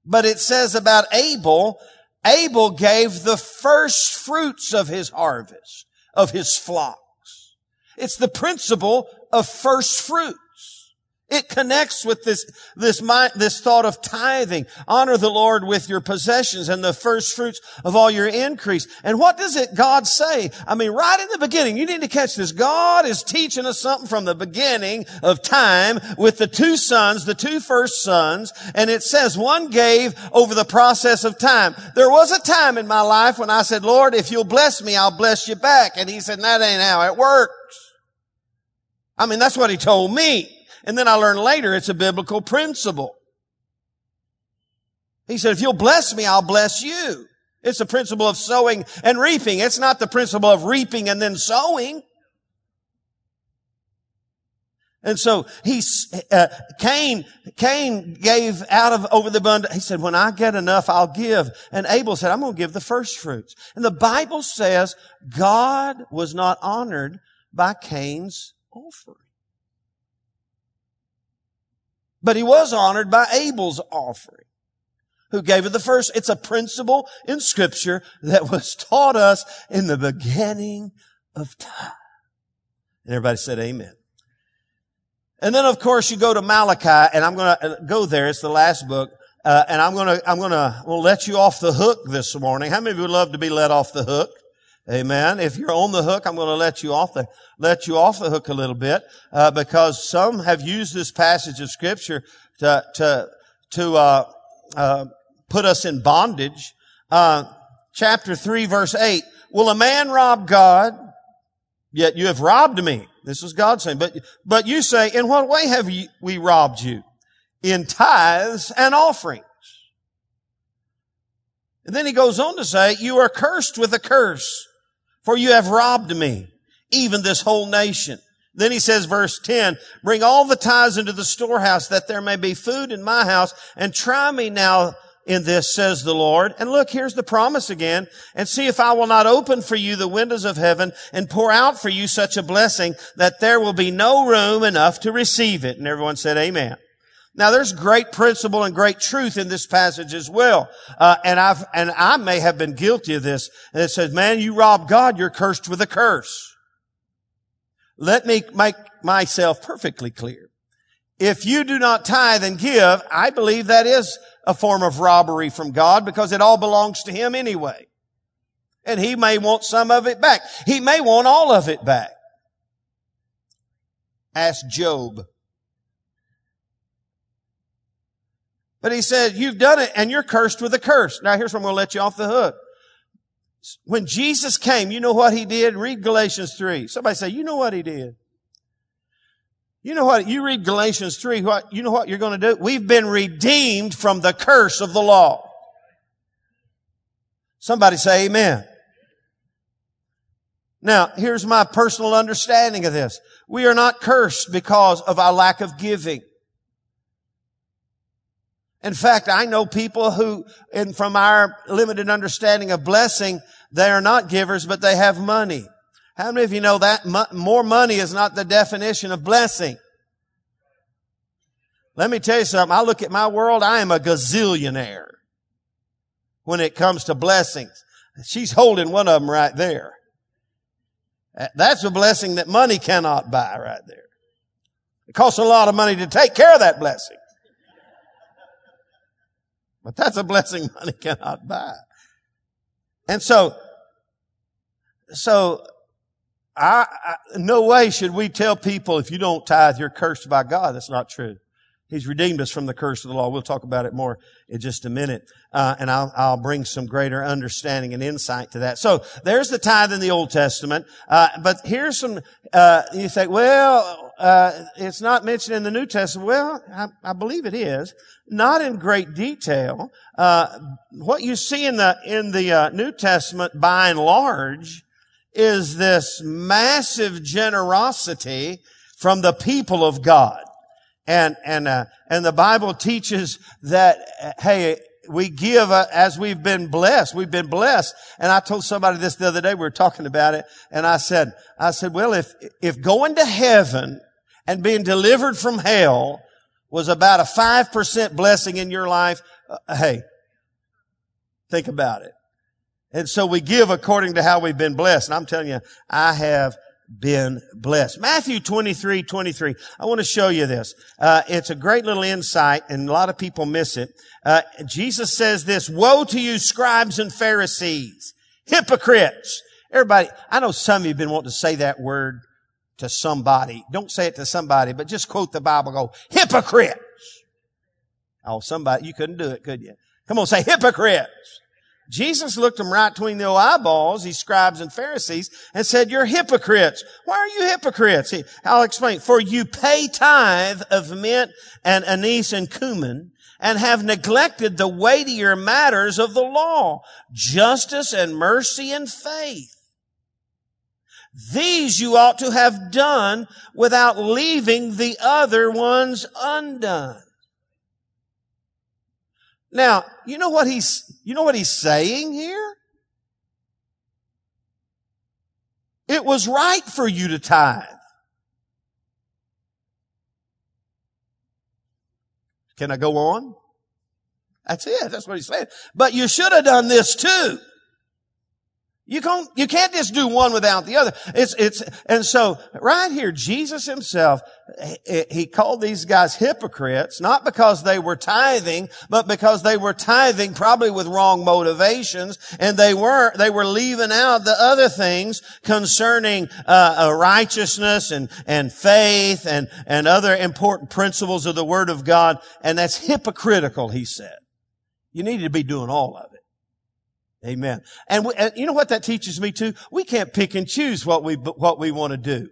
But 0.05 0.25
it 0.25 0.39
says 0.39 0.75
about 0.75 1.13
Abel, 1.13 1.81
Abel 2.29 2.71
gave 2.71 3.23
the 3.23 3.37
first 3.37 4.15
fruits 4.15 4.75
of 4.75 4.89
his 4.89 5.09
harvest, 5.11 5.87
of 6.15 6.31
his 6.31 6.57
flocks. 6.57 7.57
It's 7.97 8.17
the 8.17 8.29
principle 8.29 9.09
of 9.33 9.49
first 9.49 10.01
fruit. 10.01 10.37
It 11.31 11.51
connects 11.51 12.07
with 12.07 12.25
this, 12.25 12.51
this 12.75 13.03
mind, 13.03 13.33
this 13.37 13.61
thought 13.61 13.85
of 13.85 14.01
tithing. 14.01 14.65
Honor 14.87 15.19
the 15.19 15.29
Lord 15.29 15.63
with 15.63 15.87
your 15.87 16.01
possessions 16.01 16.71
and 16.71 16.83
the 16.83 16.95
first 16.95 17.37
fruits 17.37 17.61
of 17.85 17.95
all 17.95 18.11
your 18.11 18.27
increase. 18.27 18.87
And 19.05 19.21
what 19.21 19.37
does 19.37 19.55
it 19.55 19.75
God 19.75 20.07
say? 20.07 20.51
I 20.67 20.75
mean, 20.75 20.91
right 20.91 21.21
in 21.21 21.29
the 21.31 21.47
beginning, 21.47 21.77
you 21.77 21.85
need 21.85 22.01
to 22.01 22.09
catch 22.09 22.35
this. 22.37 22.53
God 22.53 23.05
is 23.05 23.23
teaching 23.23 23.67
us 23.67 23.79
something 23.79 24.09
from 24.09 24.25
the 24.25 24.35
beginning 24.35 25.05
of 25.23 25.43
time 25.43 26.01
with 26.17 26.39
the 26.39 26.47
two 26.47 26.79
sons, 26.79 27.27
the 27.27 27.35
two 27.35 27.61
first 27.61 28.03
sons. 28.03 28.51
And 28.75 28.89
it 28.89 29.03
says 29.03 29.37
one 29.37 29.69
gave 29.69 30.15
over 30.33 30.55
the 30.55 30.65
process 30.65 31.25
of 31.25 31.39
time. 31.39 31.75
There 31.95 32.11
was 32.11 32.33
a 32.33 32.41
time 32.41 32.79
in 32.79 32.87
my 32.87 33.03
life 33.03 33.39
when 33.39 33.51
I 33.51 33.63
said, 33.63 33.85
Lord, 33.85 34.15
if 34.15 34.31
you'll 34.31 34.45
bless 34.45 34.83
me, 34.83 34.97
I'll 34.97 35.15
bless 35.15 35.47
you 35.47 35.57
back. 35.57 35.93
And 35.97 36.09
he 36.09 36.21
said, 36.21 36.41
that 36.41 36.63
ain't 36.63 36.81
how 36.81 37.03
it 37.03 37.19
works. 37.19 37.53
I 39.19 39.27
mean, 39.27 39.39
that's 39.39 39.59
what 39.59 39.69
he 39.69 39.77
told 39.77 40.15
me. 40.15 40.55
And 40.85 40.97
then 40.97 41.09
I 41.09 41.15
learned 41.15 41.41
later 41.41 41.75
it's 41.75 41.89
a 41.89 41.95
biblical 41.95 42.41
principle. 42.41 43.17
He 45.27 45.39
said, 45.39 45.53
if 45.53 45.61
you'll 45.61 45.75
bless 45.75 46.15
me, 46.15 46.25
I'll 46.25 46.43
bless 46.43 46.83
you. 46.83 47.27
It's 47.63 47.81
a 47.81 47.87
principle 47.87 48.29
of 48.29 48.37
sowing 48.37 48.85
and 49.03 49.19
reaping. 49.21 49.59
It's 49.59 49.79
not 49.79 49.99
the 49.99 50.07
principle 50.07 50.49
of 50.49 50.65
reaping 50.65 51.09
and 51.09 51.21
then 51.21 51.37
sowing. 51.37 52.03
And 55.03 55.19
so 55.19 55.47
he, 55.65 55.81
uh, 56.31 56.49
Cain, 56.81 57.25
Cain 57.57 58.15
gave 58.15 58.63
out 58.69 58.93
of 58.93 59.07
over 59.13 59.31
the 59.31 59.39
abundance. 59.39 59.75
He 59.75 59.81
said, 59.81 60.01
when 60.01 60.15
I 60.15 60.31
get 60.31 60.55
enough, 60.55 60.89
I'll 60.89 61.13
give. 61.13 61.51
And 61.71 61.87
Abel 61.89 62.17
said, 62.17 62.31
I'm 62.31 62.41
going 62.41 62.55
to 62.55 62.59
give 62.59 62.73
the 62.73 62.81
first 62.81 63.19
fruits. 63.19 63.55
And 63.77 63.85
the 63.85 63.91
Bible 63.91 64.43
says 64.43 64.97
God 65.37 65.99
was 66.11 66.35
not 66.35 66.59
honored 66.63 67.21
by 67.53 67.75
Cain's 67.75 68.55
offering. 68.73 69.28
But 72.23 72.37
he 72.37 72.43
was 72.43 72.73
honored 72.73 73.11
by 73.11 73.27
Abel's 73.33 73.81
offering, 73.93 74.47
who 75.31 75.43
gave 75.43 75.67
it 75.67 75.71
the 75.71 75.81
first. 75.81 76.13
It's 76.15 76.29
a 76.29 76.37
principle 76.37 77.09
in 77.27 77.41
scripture 77.41 78.03
that 78.23 78.51
was 78.51 78.75
taught 78.75 79.17
us 79.17 79.45
in 79.71 79.87
the 79.87 79.97
beginning 79.97 80.93
of 81.37 81.57
time. 81.59 81.93
And 83.05 83.15
everybody 83.15 83.37
said 83.37 83.59
amen. 83.59 83.93
And 85.41 85.55
then 85.55 85.65
of 85.65 85.79
course 85.79 86.11
you 86.11 86.17
go 86.17 86.35
to 86.35 86.43
Malachi 86.43 87.11
and 87.15 87.25
I'm 87.25 87.37
going 87.37 87.57
to 87.57 87.71
uh, 87.71 87.81
go 87.87 88.07
there. 88.07 88.27
It's 88.27 88.41
the 88.41 88.49
last 88.49 88.89
book. 88.89 89.11
Uh, 89.45 89.65
and 89.69 89.81
I'm 89.81 89.95
going 89.95 90.19
to, 90.19 90.31
I'm 90.31 90.39
going 90.39 90.51
to, 90.51 90.83
we'll 90.85 91.01
let 91.01 91.29
you 91.29 91.37
off 91.37 91.61
the 91.61 91.73
hook 91.73 92.01
this 92.07 92.35
morning. 92.35 92.71
How 92.71 92.81
many 92.81 92.91
of 92.91 92.97
you 92.97 93.03
would 93.03 93.11
love 93.11 93.33
to 93.33 93.39
be 93.39 93.49
let 93.49 93.71
off 93.71 93.93
the 93.93 94.03
hook? 94.03 94.31
Amen. 94.91 95.39
If 95.39 95.59
you're 95.59 95.71
on 95.71 95.93
the 95.93 96.03
hook, 96.03 96.27
I'm 96.27 96.35
going 96.35 96.49
to 96.49 96.55
let 96.55 96.83
you 96.83 96.95
off 96.95 97.13
the 97.13 97.29
let 97.59 97.87
you 97.87 97.99
off 97.99 98.19
the 98.19 98.31
hook 98.31 98.49
a 98.49 98.55
little 98.55 98.75
bit 98.75 99.03
uh, 99.33 99.51
because 99.51 100.09
some 100.09 100.39
have 100.39 100.63
used 100.63 100.95
this 100.95 101.11
passage 101.11 101.61
of 101.61 101.71
scripture 101.71 102.25
to 102.61 102.85
to 102.95 103.29
to 103.73 103.95
uh, 103.97 104.33
uh, 104.77 105.07
put 105.51 105.67
us 105.67 105.85
in 105.85 106.01
bondage. 106.01 106.73
Uh, 107.11 107.45
chapter 107.93 108.35
three, 108.35 108.65
verse 108.65 108.95
eight. 108.95 109.25
Will 109.53 109.69
a 109.69 109.75
man 109.75 110.11
rob 110.11 110.47
God? 110.47 110.95
Yet 111.93 112.17
you 112.17 112.27
have 112.27 112.41
robbed 112.41 112.83
me. 112.83 113.09
This 113.25 113.43
is 113.43 113.53
God 113.53 113.83
saying. 113.83 113.99
But 113.99 114.17
but 114.47 114.67
you 114.67 114.81
say, 114.81 115.11
in 115.11 115.29
what 115.29 115.49
way 115.49 115.67
have 115.67 115.91
we 116.23 116.39
robbed 116.39 116.81
you? 116.81 117.03
In 117.63 117.85
tithes 117.85 118.71
and 118.75 118.95
offerings. 118.95 119.45
And 121.85 121.97
then 121.97 122.05
he 122.05 122.13
goes 122.13 122.39
on 122.39 122.57
to 122.57 122.65
say, 122.67 122.97
you 123.01 123.17
are 123.17 123.31
cursed 123.31 123.79
with 123.79 123.95
a 123.95 123.99
curse, 123.99 124.68
for 125.29 125.37
you 125.37 125.53
have 125.53 125.69
robbed 125.69 126.17
me, 126.17 126.47
even 126.91 127.23
this 127.23 127.43
whole 127.43 127.67
nation. 127.67 128.19
Then 128.55 128.73
he 128.73 128.79
says, 128.79 129.05
verse 129.05 129.39
10, 129.39 129.77
bring 130.03 130.23
all 130.23 130.47
the 130.47 130.57
tithes 130.57 130.97
into 130.97 131.13
the 131.13 131.23
storehouse 131.23 131.87
that 131.89 132.09
there 132.09 132.23
may 132.23 132.37
be 132.37 132.55
food 132.55 132.91
in 132.93 133.03
my 133.03 133.27
house 133.27 133.53
and 133.77 133.93
try 133.93 134.31
me 134.31 134.49
now 134.49 134.95
in 135.27 135.45
this, 135.45 135.75
says 135.75 136.03
the 136.03 136.15
Lord. 136.15 136.55
And 136.59 136.71
look, 136.71 136.89
here's 136.89 137.13
the 137.13 137.23
promise 137.23 137.69
again. 137.69 138.07
And 138.35 138.49
see 138.49 138.69
if 138.69 138.81
I 138.81 138.95
will 138.95 139.07
not 139.07 139.27
open 139.27 139.61
for 139.61 139.77
you 139.77 139.97
the 139.97 140.09
windows 140.09 140.47
of 140.47 140.57
heaven 140.57 140.93
and 141.13 141.29
pour 141.29 141.53
out 141.53 141.79
for 141.79 141.91
you 141.91 142.07
such 142.07 142.39
a 142.39 142.43
blessing 142.43 142.95
that 143.17 143.39
there 143.39 143.61
will 143.61 143.75
be 143.75 143.91
no 143.91 144.27
room 144.27 144.63
enough 144.63 144.99
to 145.01 145.13
receive 145.13 145.63
it. 145.63 145.77
And 145.77 145.87
everyone 145.87 146.17
said 146.17 146.39
amen. 146.39 146.79
Now 147.39 147.53
there's 147.53 147.73
great 147.73 148.11
principle 148.11 148.65
and 148.65 148.75
great 148.75 148.99
truth 148.99 149.37
in 149.37 149.49
this 149.49 149.65
passage 149.65 150.13
as 150.13 150.29
well. 150.29 150.69
Uh, 150.99 151.17
and 151.25 151.39
I've, 151.39 151.65
and 151.73 151.93
I 151.93 152.17
may 152.17 152.41
have 152.41 152.59
been 152.59 152.75
guilty 152.75 153.15
of 153.15 153.23
this. 153.23 153.49
And 153.73 153.81
it 153.81 153.91
says, 153.91 154.13
man, 154.13 154.41
you 154.41 154.57
rob 154.57 154.89
God, 154.89 155.19
you're 155.19 155.31
cursed 155.31 155.69
with 155.69 155.81
a 155.81 155.87
curse. 155.87 156.53
Let 157.97 158.27
me 158.27 158.43
make 158.55 158.75
myself 159.05 159.63
perfectly 159.63 160.11
clear. 160.11 160.51
If 161.21 161.47
you 161.47 161.63
do 161.63 161.79
not 161.79 162.05
tithe 162.05 162.43
and 162.43 162.59
give, 162.59 163.03
I 163.11 163.31
believe 163.31 163.69
that 163.69 163.87
is 163.87 164.19
a 164.45 164.53
form 164.53 164.83
of 164.83 164.99
robbery 164.99 165.49
from 165.49 165.71
God 165.71 166.05
because 166.05 166.33
it 166.33 166.41
all 166.41 166.57
belongs 166.57 167.05
to 167.05 167.13
Him 167.13 167.37
anyway. 167.37 167.87
And 168.85 168.99
He 168.99 169.15
may 169.15 169.39
want 169.39 169.63
some 169.63 169.93
of 169.93 170.09
it 170.09 170.21
back. 170.21 170.41
He 170.67 170.81
may 170.81 171.01
want 171.01 171.29
all 171.29 171.53
of 171.53 171.69
it 171.69 171.85
back. 171.85 172.11
Ask 174.35 174.67
Job. 174.69 175.21
But 178.81 178.93
he 178.93 179.03
said, 179.03 179.35
you've 179.35 179.59
done 179.59 179.81
it 179.81 179.91
and 179.97 180.11
you're 180.11 180.23
cursed 180.23 180.63
with 180.63 180.73
a 180.75 180.79
curse. 180.79 181.21
Now 181.23 181.37
here's 181.37 181.53
where 181.53 181.59
I'm 181.59 181.65
going 181.65 181.73
to 181.73 181.77
let 181.77 181.95
you 181.95 182.01
off 182.01 182.17
the 182.17 182.29
hook. 182.29 182.57
When 183.85 184.07
Jesus 184.07 184.57
came, 184.57 184.91
you 184.91 185.01
know 185.01 185.13
what 185.13 185.33
he 185.33 185.45
did? 185.45 185.75
Read 185.75 186.03
Galatians 186.03 186.55
3. 186.57 186.87
Somebody 186.87 187.17
say, 187.17 187.29
you 187.29 187.43
know 187.43 187.57
what 187.57 187.73
he 187.73 187.83
did? 187.83 188.15
You 189.83 189.95
know 189.95 190.05
what? 190.05 190.29
You 190.29 190.45
read 190.45 190.65
Galatians 190.65 191.17
3, 191.17 191.43
what, 191.43 191.73
you 191.73 191.83
know 191.83 191.91
what 191.91 192.09
you're 192.09 192.19
going 192.19 192.39
to 192.41 192.55
do? 192.55 192.61
We've 192.61 192.87
been 192.87 193.07
redeemed 193.07 193.95
from 193.95 194.21
the 194.21 194.33
curse 194.33 194.81
of 194.81 194.93
the 194.93 195.03
law. 195.03 195.49
Somebody 197.59 197.97
say 197.97 198.27
amen. 198.27 198.65
Now, 200.81 201.11
here's 201.17 201.45
my 201.45 201.65
personal 201.65 202.15
understanding 202.15 202.85
of 202.87 202.93
this. 202.93 203.21
We 203.49 203.67
are 203.67 203.75
not 203.75 204.01
cursed 204.01 204.53
because 204.53 205.01
of 205.01 205.19
our 205.19 205.33
lack 205.33 205.61
of 205.61 205.77
giving. 205.79 206.23
In 208.83 208.95
fact, 208.95 209.29
I 209.29 209.45
know 209.45 209.67
people 209.67 210.13
who, 210.13 210.45
and 210.73 210.97
from 210.97 211.17
our 211.17 211.57
limited 211.69 212.09
understanding 212.09 212.71
of 212.71 212.85
blessing, 212.85 213.41
they 213.73 213.91
are 213.91 214.01
not 214.01 214.29
givers, 214.29 214.67
but 214.67 214.81
they 214.81 214.97
have 214.97 215.21
money. 215.21 215.67
How 216.17 216.33
many 216.33 216.45
of 216.45 216.53
you 216.53 216.61
know 216.61 216.79
that 216.79 217.05
more 217.33 217.63
money 217.63 217.97
is 217.97 218.15
not 218.15 218.35
the 218.35 218.45
definition 218.45 219.13
of 219.13 219.25
blessing? 219.25 219.77
Let 221.97 222.11
me 222.11 222.21
tell 222.21 222.39
you 222.39 222.45
something. 222.45 222.77
I 222.77 222.83
look 222.83 223.03
at 223.03 223.11
my 223.11 223.27
world, 223.27 223.63
I 223.63 223.81
am 223.81 223.91
a 223.91 223.99
gazillionaire 223.99 225.09
when 226.45 226.61
it 226.61 226.77
comes 226.77 227.05
to 227.05 227.15
blessings. 227.15 227.85
She's 228.25 228.53
holding 228.53 228.91
one 228.91 229.09
of 229.09 229.21
them 229.21 229.31
right 229.31 229.55
there. 229.55 229.95
That's 231.55 231.85
a 231.85 231.91
blessing 231.91 232.37
that 232.37 232.49
money 232.49 232.79
cannot 232.79 233.31
buy 233.31 233.59
right 233.59 233.81
there. 233.87 234.05
It 235.07 235.15
costs 235.15 235.39
a 235.39 235.45
lot 235.45 235.69
of 235.69 235.75
money 235.75 235.97
to 235.97 236.07
take 236.07 236.35
care 236.35 236.53
of 236.53 236.61
that 236.61 236.81
blessing. 236.81 237.17
But 239.89 239.97
that's 239.97 240.19
a 240.19 240.23
blessing 240.23 240.69
money 240.75 240.93
cannot 240.93 241.49
buy. 241.49 241.73
And 243.09 243.23
so, 243.23 243.57
so 245.09 245.65
I, 246.55 246.87
I, 247.03 247.15
no 247.39 247.65
way 247.65 247.89
should 247.89 248.13
we 248.13 248.29
tell 248.29 248.55
people 248.55 248.99
if 248.99 249.11
you 249.11 249.17
don't 249.17 249.47
tithe, 249.47 249.79
you're 249.79 249.89
cursed 249.89 250.29
by 250.29 250.43
God. 250.43 250.75
That's 250.75 250.91
not 250.91 251.09
true. 251.09 251.37
He's 251.89 252.07
redeemed 252.07 252.39
us 252.43 252.51
from 252.51 252.67
the 252.67 252.75
curse 252.75 253.03
of 253.07 253.09
the 253.09 253.17
law. 253.17 253.31
We'll 253.31 253.41
talk 253.41 253.63
about 253.63 253.87
it 253.87 253.95
more 253.95 254.19
in 254.51 254.61
just 254.61 254.85
a 254.85 254.91
minute. 254.91 255.23
Uh, 255.55 255.77
and 255.79 255.91
I'll, 255.91 256.13
I'll 256.15 256.37
bring 256.37 256.67
some 256.67 256.85
greater 256.85 257.25
understanding 257.25 257.95
and 257.95 258.03
insight 258.03 258.51
to 258.51 258.59
that. 258.59 258.77
So 258.77 259.03
there's 259.25 259.49
the 259.49 259.59
tithe 259.59 259.95
in 259.95 260.01
the 260.01 260.11
Old 260.11 260.29
Testament. 260.29 260.85
Uh, 261.09 261.29
but 261.43 261.63
here's 261.65 261.99
some, 261.99 262.21
uh, 262.53 262.83
you 262.93 263.09
think, 263.09 263.31
well, 263.31 264.08
uh, 264.19 264.65
it's 264.77 265.01
not 265.01 265.25
mentioned 265.25 265.57
in 265.57 265.63
the 265.63 265.71
New 265.71 265.87
Testament. 265.87 266.27
Well, 266.27 266.63
I, 266.75 266.89
I 267.03 267.13
believe 267.13 267.47
it 267.47 267.55
is. 267.55 267.95
Not 268.27 268.61
in 268.61 268.77
great 268.77 269.15
detail. 269.15 269.91
Uh, 270.17 270.59
what 270.91 271.23
you 271.23 271.37
see 271.37 271.65
in 271.67 271.77
the, 271.77 271.97
in 272.05 272.33
the 272.33 272.53
uh, 272.53 272.69
New 272.71 272.93
Testament 272.93 273.61
by 273.61 273.91
and 273.91 273.99
large 273.99 274.83
is 275.33 275.77
this 275.77 276.21
massive 276.25 277.23
generosity 277.23 278.59
from 278.99 279.23
the 279.23 279.33
people 279.33 279.85
of 279.85 280.03
God. 280.03 280.43
And, 281.07 281.37
and, 281.45 281.69
uh, 281.69 281.87
and 282.11 282.25
the 282.25 282.33
Bible 282.33 282.75
teaches 282.75 283.39
that, 283.63 283.99
hey, 284.41 284.79
we 285.09 285.31
give 285.31 285.71
uh, 285.71 285.87
as 285.93 286.19
we've 286.19 286.43
been 286.43 286.69
blessed. 286.69 287.15
We've 287.15 287.31
been 287.31 287.47
blessed. 287.47 287.95
And 288.19 288.31
I 288.31 288.41
told 288.41 288.65
somebody 288.65 288.99
this 288.99 289.15
the 289.15 289.29
other 289.29 289.41
day. 289.41 289.55
We 289.55 289.61
were 289.61 289.71
talking 289.71 290.07
about 290.07 290.35
it. 290.35 290.45
And 290.71 290.87
I 290.87 290.99
said, 290.99 291.33
I 291.59 291.71
said, 291.71 291.95
well, 291.95 292.13
if, 292.13 292.33
if 292.61 292.83
going 292.83 293.15
to 293.15 293.25
heaven 293.25 294.01
and 294.49 294.63
being 294.63 294.83
delivered 294.83 295.37
from 295.37 295.59
hell 295.59 296.23
was 296.71 296.89
about 296.89 297.21
a 297.21 297.25
5% 297.25 298.17
blessing 298.17 298.57
in 298.57 298.71
your 298.71 298.89
life, 298.89 299.21
uh, 299.51 299.77
hey, 299.77 300.01
think 301.51 301.69
about 301.69 302.01
it. 302.01 302.13
And 302.91 303.07
so 303.07 303.27
we 303.27 303.43
give 303.43 303.69
according 303.69 304.15
to 304.15 304.23
how 304.23 304.41
we've 304.41 304.57
been 304.57 304.75
blessed. 304.75 305.09
And 305.09 305.15
I'm 305.15 305.27
telling 305.27 305.49
you, 305.49 305.61
I 305.91 306.15
have 306.15 306.57
been 306.99 307.43
blessed. 307.53 308.01
Matthew 308.01 308.41
23, 308.41 309.03
23. 309.03 309.55
I 309.79 309.85
want 309.85 309.99
to 309.99 310.05
show 310.05 310.31
you 310.31 310.47
this. 310.47 310.75
Uh, 310.99 311.21
it's 311.29 311.51
a 311.51 311.55
great 311.55 311.85
little 311.85 312.03
insight 312.03 312.63
and 312.71 312.89
a 312.89 312.93
lot 312.93 313.11
of 313.11 313.19
people 313.19 313.45
miss 313.45 313.77
it. 313.77 313.91
Uh, 314.25 314.41
Jesus 314.65 315.15
says 315.15 315.45
this, 315.45 315.69
woe 315.69 316.05
to 316.05 316.19
you 316.19 316.39
scribes 316.39 316.99
and 316.99 317.13
Pharisees, 317.13 318.15
hypocrites. 318.47 319.43
Everybody, 319.71 320.09
I 320.31 320.41
know 320.41 320.53
some 320.53 320.81
of 320.81 320.87
you 320.87 320.93
have 320.93 320.99
been 320.99 321.11
wanting 321.11 321.29
to 321.29 321.37
say 321.37 321.57
that 321.57 321.79
word 321.79 322.23
to 322.79 322.89
somebody. 322.89 323.65
Don't 323.71 323.91
say 323.91 324.07
it 324.07 324.17
to 324.17 324.27
somebody, 324.27 324.73
but 324.73 324.89
just 324.89 325.09
quote 325.09 325.33
the 325.33 325.41
Bible, 325.41 325.73
go, 325.73 325.93
hypocrites. 326.11 327.25
Oh, 328.25 328.41
somebody, 328.41 328.87
you 328.87 328.95
couldn't 328.95 329.19
do 329.19 329.31
it, 329.31 329.43
could 329.43 329.63
you? 329.63 329.75
Come 330.07 330.19
on, 330.19 330.27
say 330.27 330.43
hypocrites. 330.43 331.41
Jesus 331.91 332.37
looked 332.37 332.59
them 332.59 332.73
right 332.73 332.93
between 332.93 333.17
the 333.17 333.31
eyeballs, 333.31 334.05
these 334.05 334.19
scribes 334.19 334.61
and 334.61 334.73
Pharisees, 334.73 335.31
and 335.55 335.65
said, 335.65 335.91
you're 335.91 336.05
hypocrites. 336.05 336.85
Why 337.07 337.17
are 337.17 337.29
you 337.29 337.49
hypocrites? 337.49 338.13
I'll 338.45 338.63
explain. 338.63 339.01
For 339.01 339.21
you 339.21 339.47
pay 339.47 339.89
tithe 339.89 340.63
of 340.71 340.91
mint 340.91 341.33
and 341.65 341.85
anise 341.87 342.33
and 342.33 342.51
cumin 342.51 343.13
and 343.41 343.59
have 343.59 343.85
neglected 343.85 344.57
the 344.57 344.69
weightier 344.69 345.35
matters 345.35 345.99
of 345.99 346.13
the 346.13 346.23
law, 346.23 346.83
justice 347.13 347.95
and 347.95 348.17
mercy 348.17 348.71
and 348.71 348.91
faith. 348.91 349.58
These 351.33 351.81
you 351.81 351.97
ought 351.97 352.19
to 352.19 352.31
have 352.31 352.71
done 352.71 353.27
without 353.55 353.99
leaving 353.99 354.77
the 354.77 354.97
other 355.03 355.51
ones 355.51 356.07
undone. 356.21 357.03
Now, 359.51 359.85
you 360.07 360.19
know 360.19 360.29
what 360.29 360.47
he's, 360.47 361.01
you 361.05 361.15
know 361.15 361.23
what 361.23 361.35
he's 361.35 361.51
saying 361.51 362.13
here? 362.13 362.55
It 365.89 366.05
was 366.05 366.29
right 366.29 366.65
for 366.65 366.87
you 366.87 367.09
to 367.09 367.19
tithe. 367.19 367.65
Can 372.57 372.71
I 372.71 372.77
go 372.77 372.97
on? 372.97 373.35
That's 374.47 374.67
it. 374.67 374.91
That's 374.91 375.07
what 375.07 375.17
he's 375.17 375.27
saying. 375.27 375.47
But 375.75 375.95
you 375.95 376.09
should 376.09 376.33
have 376.33 376.45
done 376.45 376.69
this 376.69 376.95
too. 376.95 377.39
You 378.91 379.03
can't, 379.03 379.29
you 379.37 379.47
can't 379.47 379.75
just 379.75 379.93
do 379.93 380.09
one 380.09 380.33
without 380.33 380.65
the 380.65 380.77
other. 380.77 380.95
It's, 381.15 381.35
it's, 381.39 381.63
and 381.85 382.07
so 382.07 382.39
right 382.55 382.91
here, 382.91 383.13
Jesus 383.13 383.67
himself, 383.67 384.23
he, 385.11 385.27
called 385.27 385.61
these 385.61 385.85
guys 385.85 386.15
hypocrites, 386.15 386.99
not 386.99 387.23
because 387.23 387.63
they 387.63 387.79
were 387.79 387.97
tithing, 387.97 388.71
but 388.89 389.07
because 389.07 389.43
they 389.43 389.59
were 389.59 389.75
tithing 389.75 390.33
probably 390.33 390.71
with 390.71 390.87
wrong 390.87 391.23
motivations, 391.23 392.17
and 392.41 392.57
they 392.57 392.73
weren't, 392.73 393.19
they 393.19 393.29
were 393.29 393.45
leaving 393.45 393.93
out 393.93 394.25
the 394.25 394.37
other 394.41 394.71
things 394.71 395.21
concerning, 395.45 396.31
uh, 396.47 396.89
uh, 396.89 396.95
righteousness 396.95 397.91
and, 397.91 398.09
and 398.27 398.55
faith 398.55 399.27
and, 399.27 399.49
and 399.67 399.87
other 399.87 400.17
important 400.17 400.71
principles 400.71 401.27
of 401.27 401.35
the 401.35 401.45
Word 401.45 401.69
of 401.69 401.85
God, 401.85 402.21
and 402.41 402.57
that's 402.57 402.87
hypocritical, 402.87 403.69
he 403.69 403.85
said. 403.85 404.17
You 404.93 405.03
need 405.03 405.21
to 405.21 405.29
be 405.29 405.43
doing 405.43 405.69
all 405.69 405.95
of 405.95 406.15
it. 406.15 406.18
Amen. 407.27 407.63
And, 407.89 408.05
we, 408.05 408.15
and, 408.15 408.33
you 408.37 408.47
know 408.47 408.53
what 408.53 408.69
that 408.69 408.85
teaches 408.85 409.21
me 409.21 409.33
too? 409.33 409.55
We 409.73 409.85
can't 409.85 410.13
pick 410.13 410.35
and 410.35 410.47
choose 410.47 410.87
what 410.87 411.03
we, 411.03 411.15
what 411.15 411.59
we 411.59 411.73
want 411.73 411.91
to 411.91 411.97
do. 411.97 412.29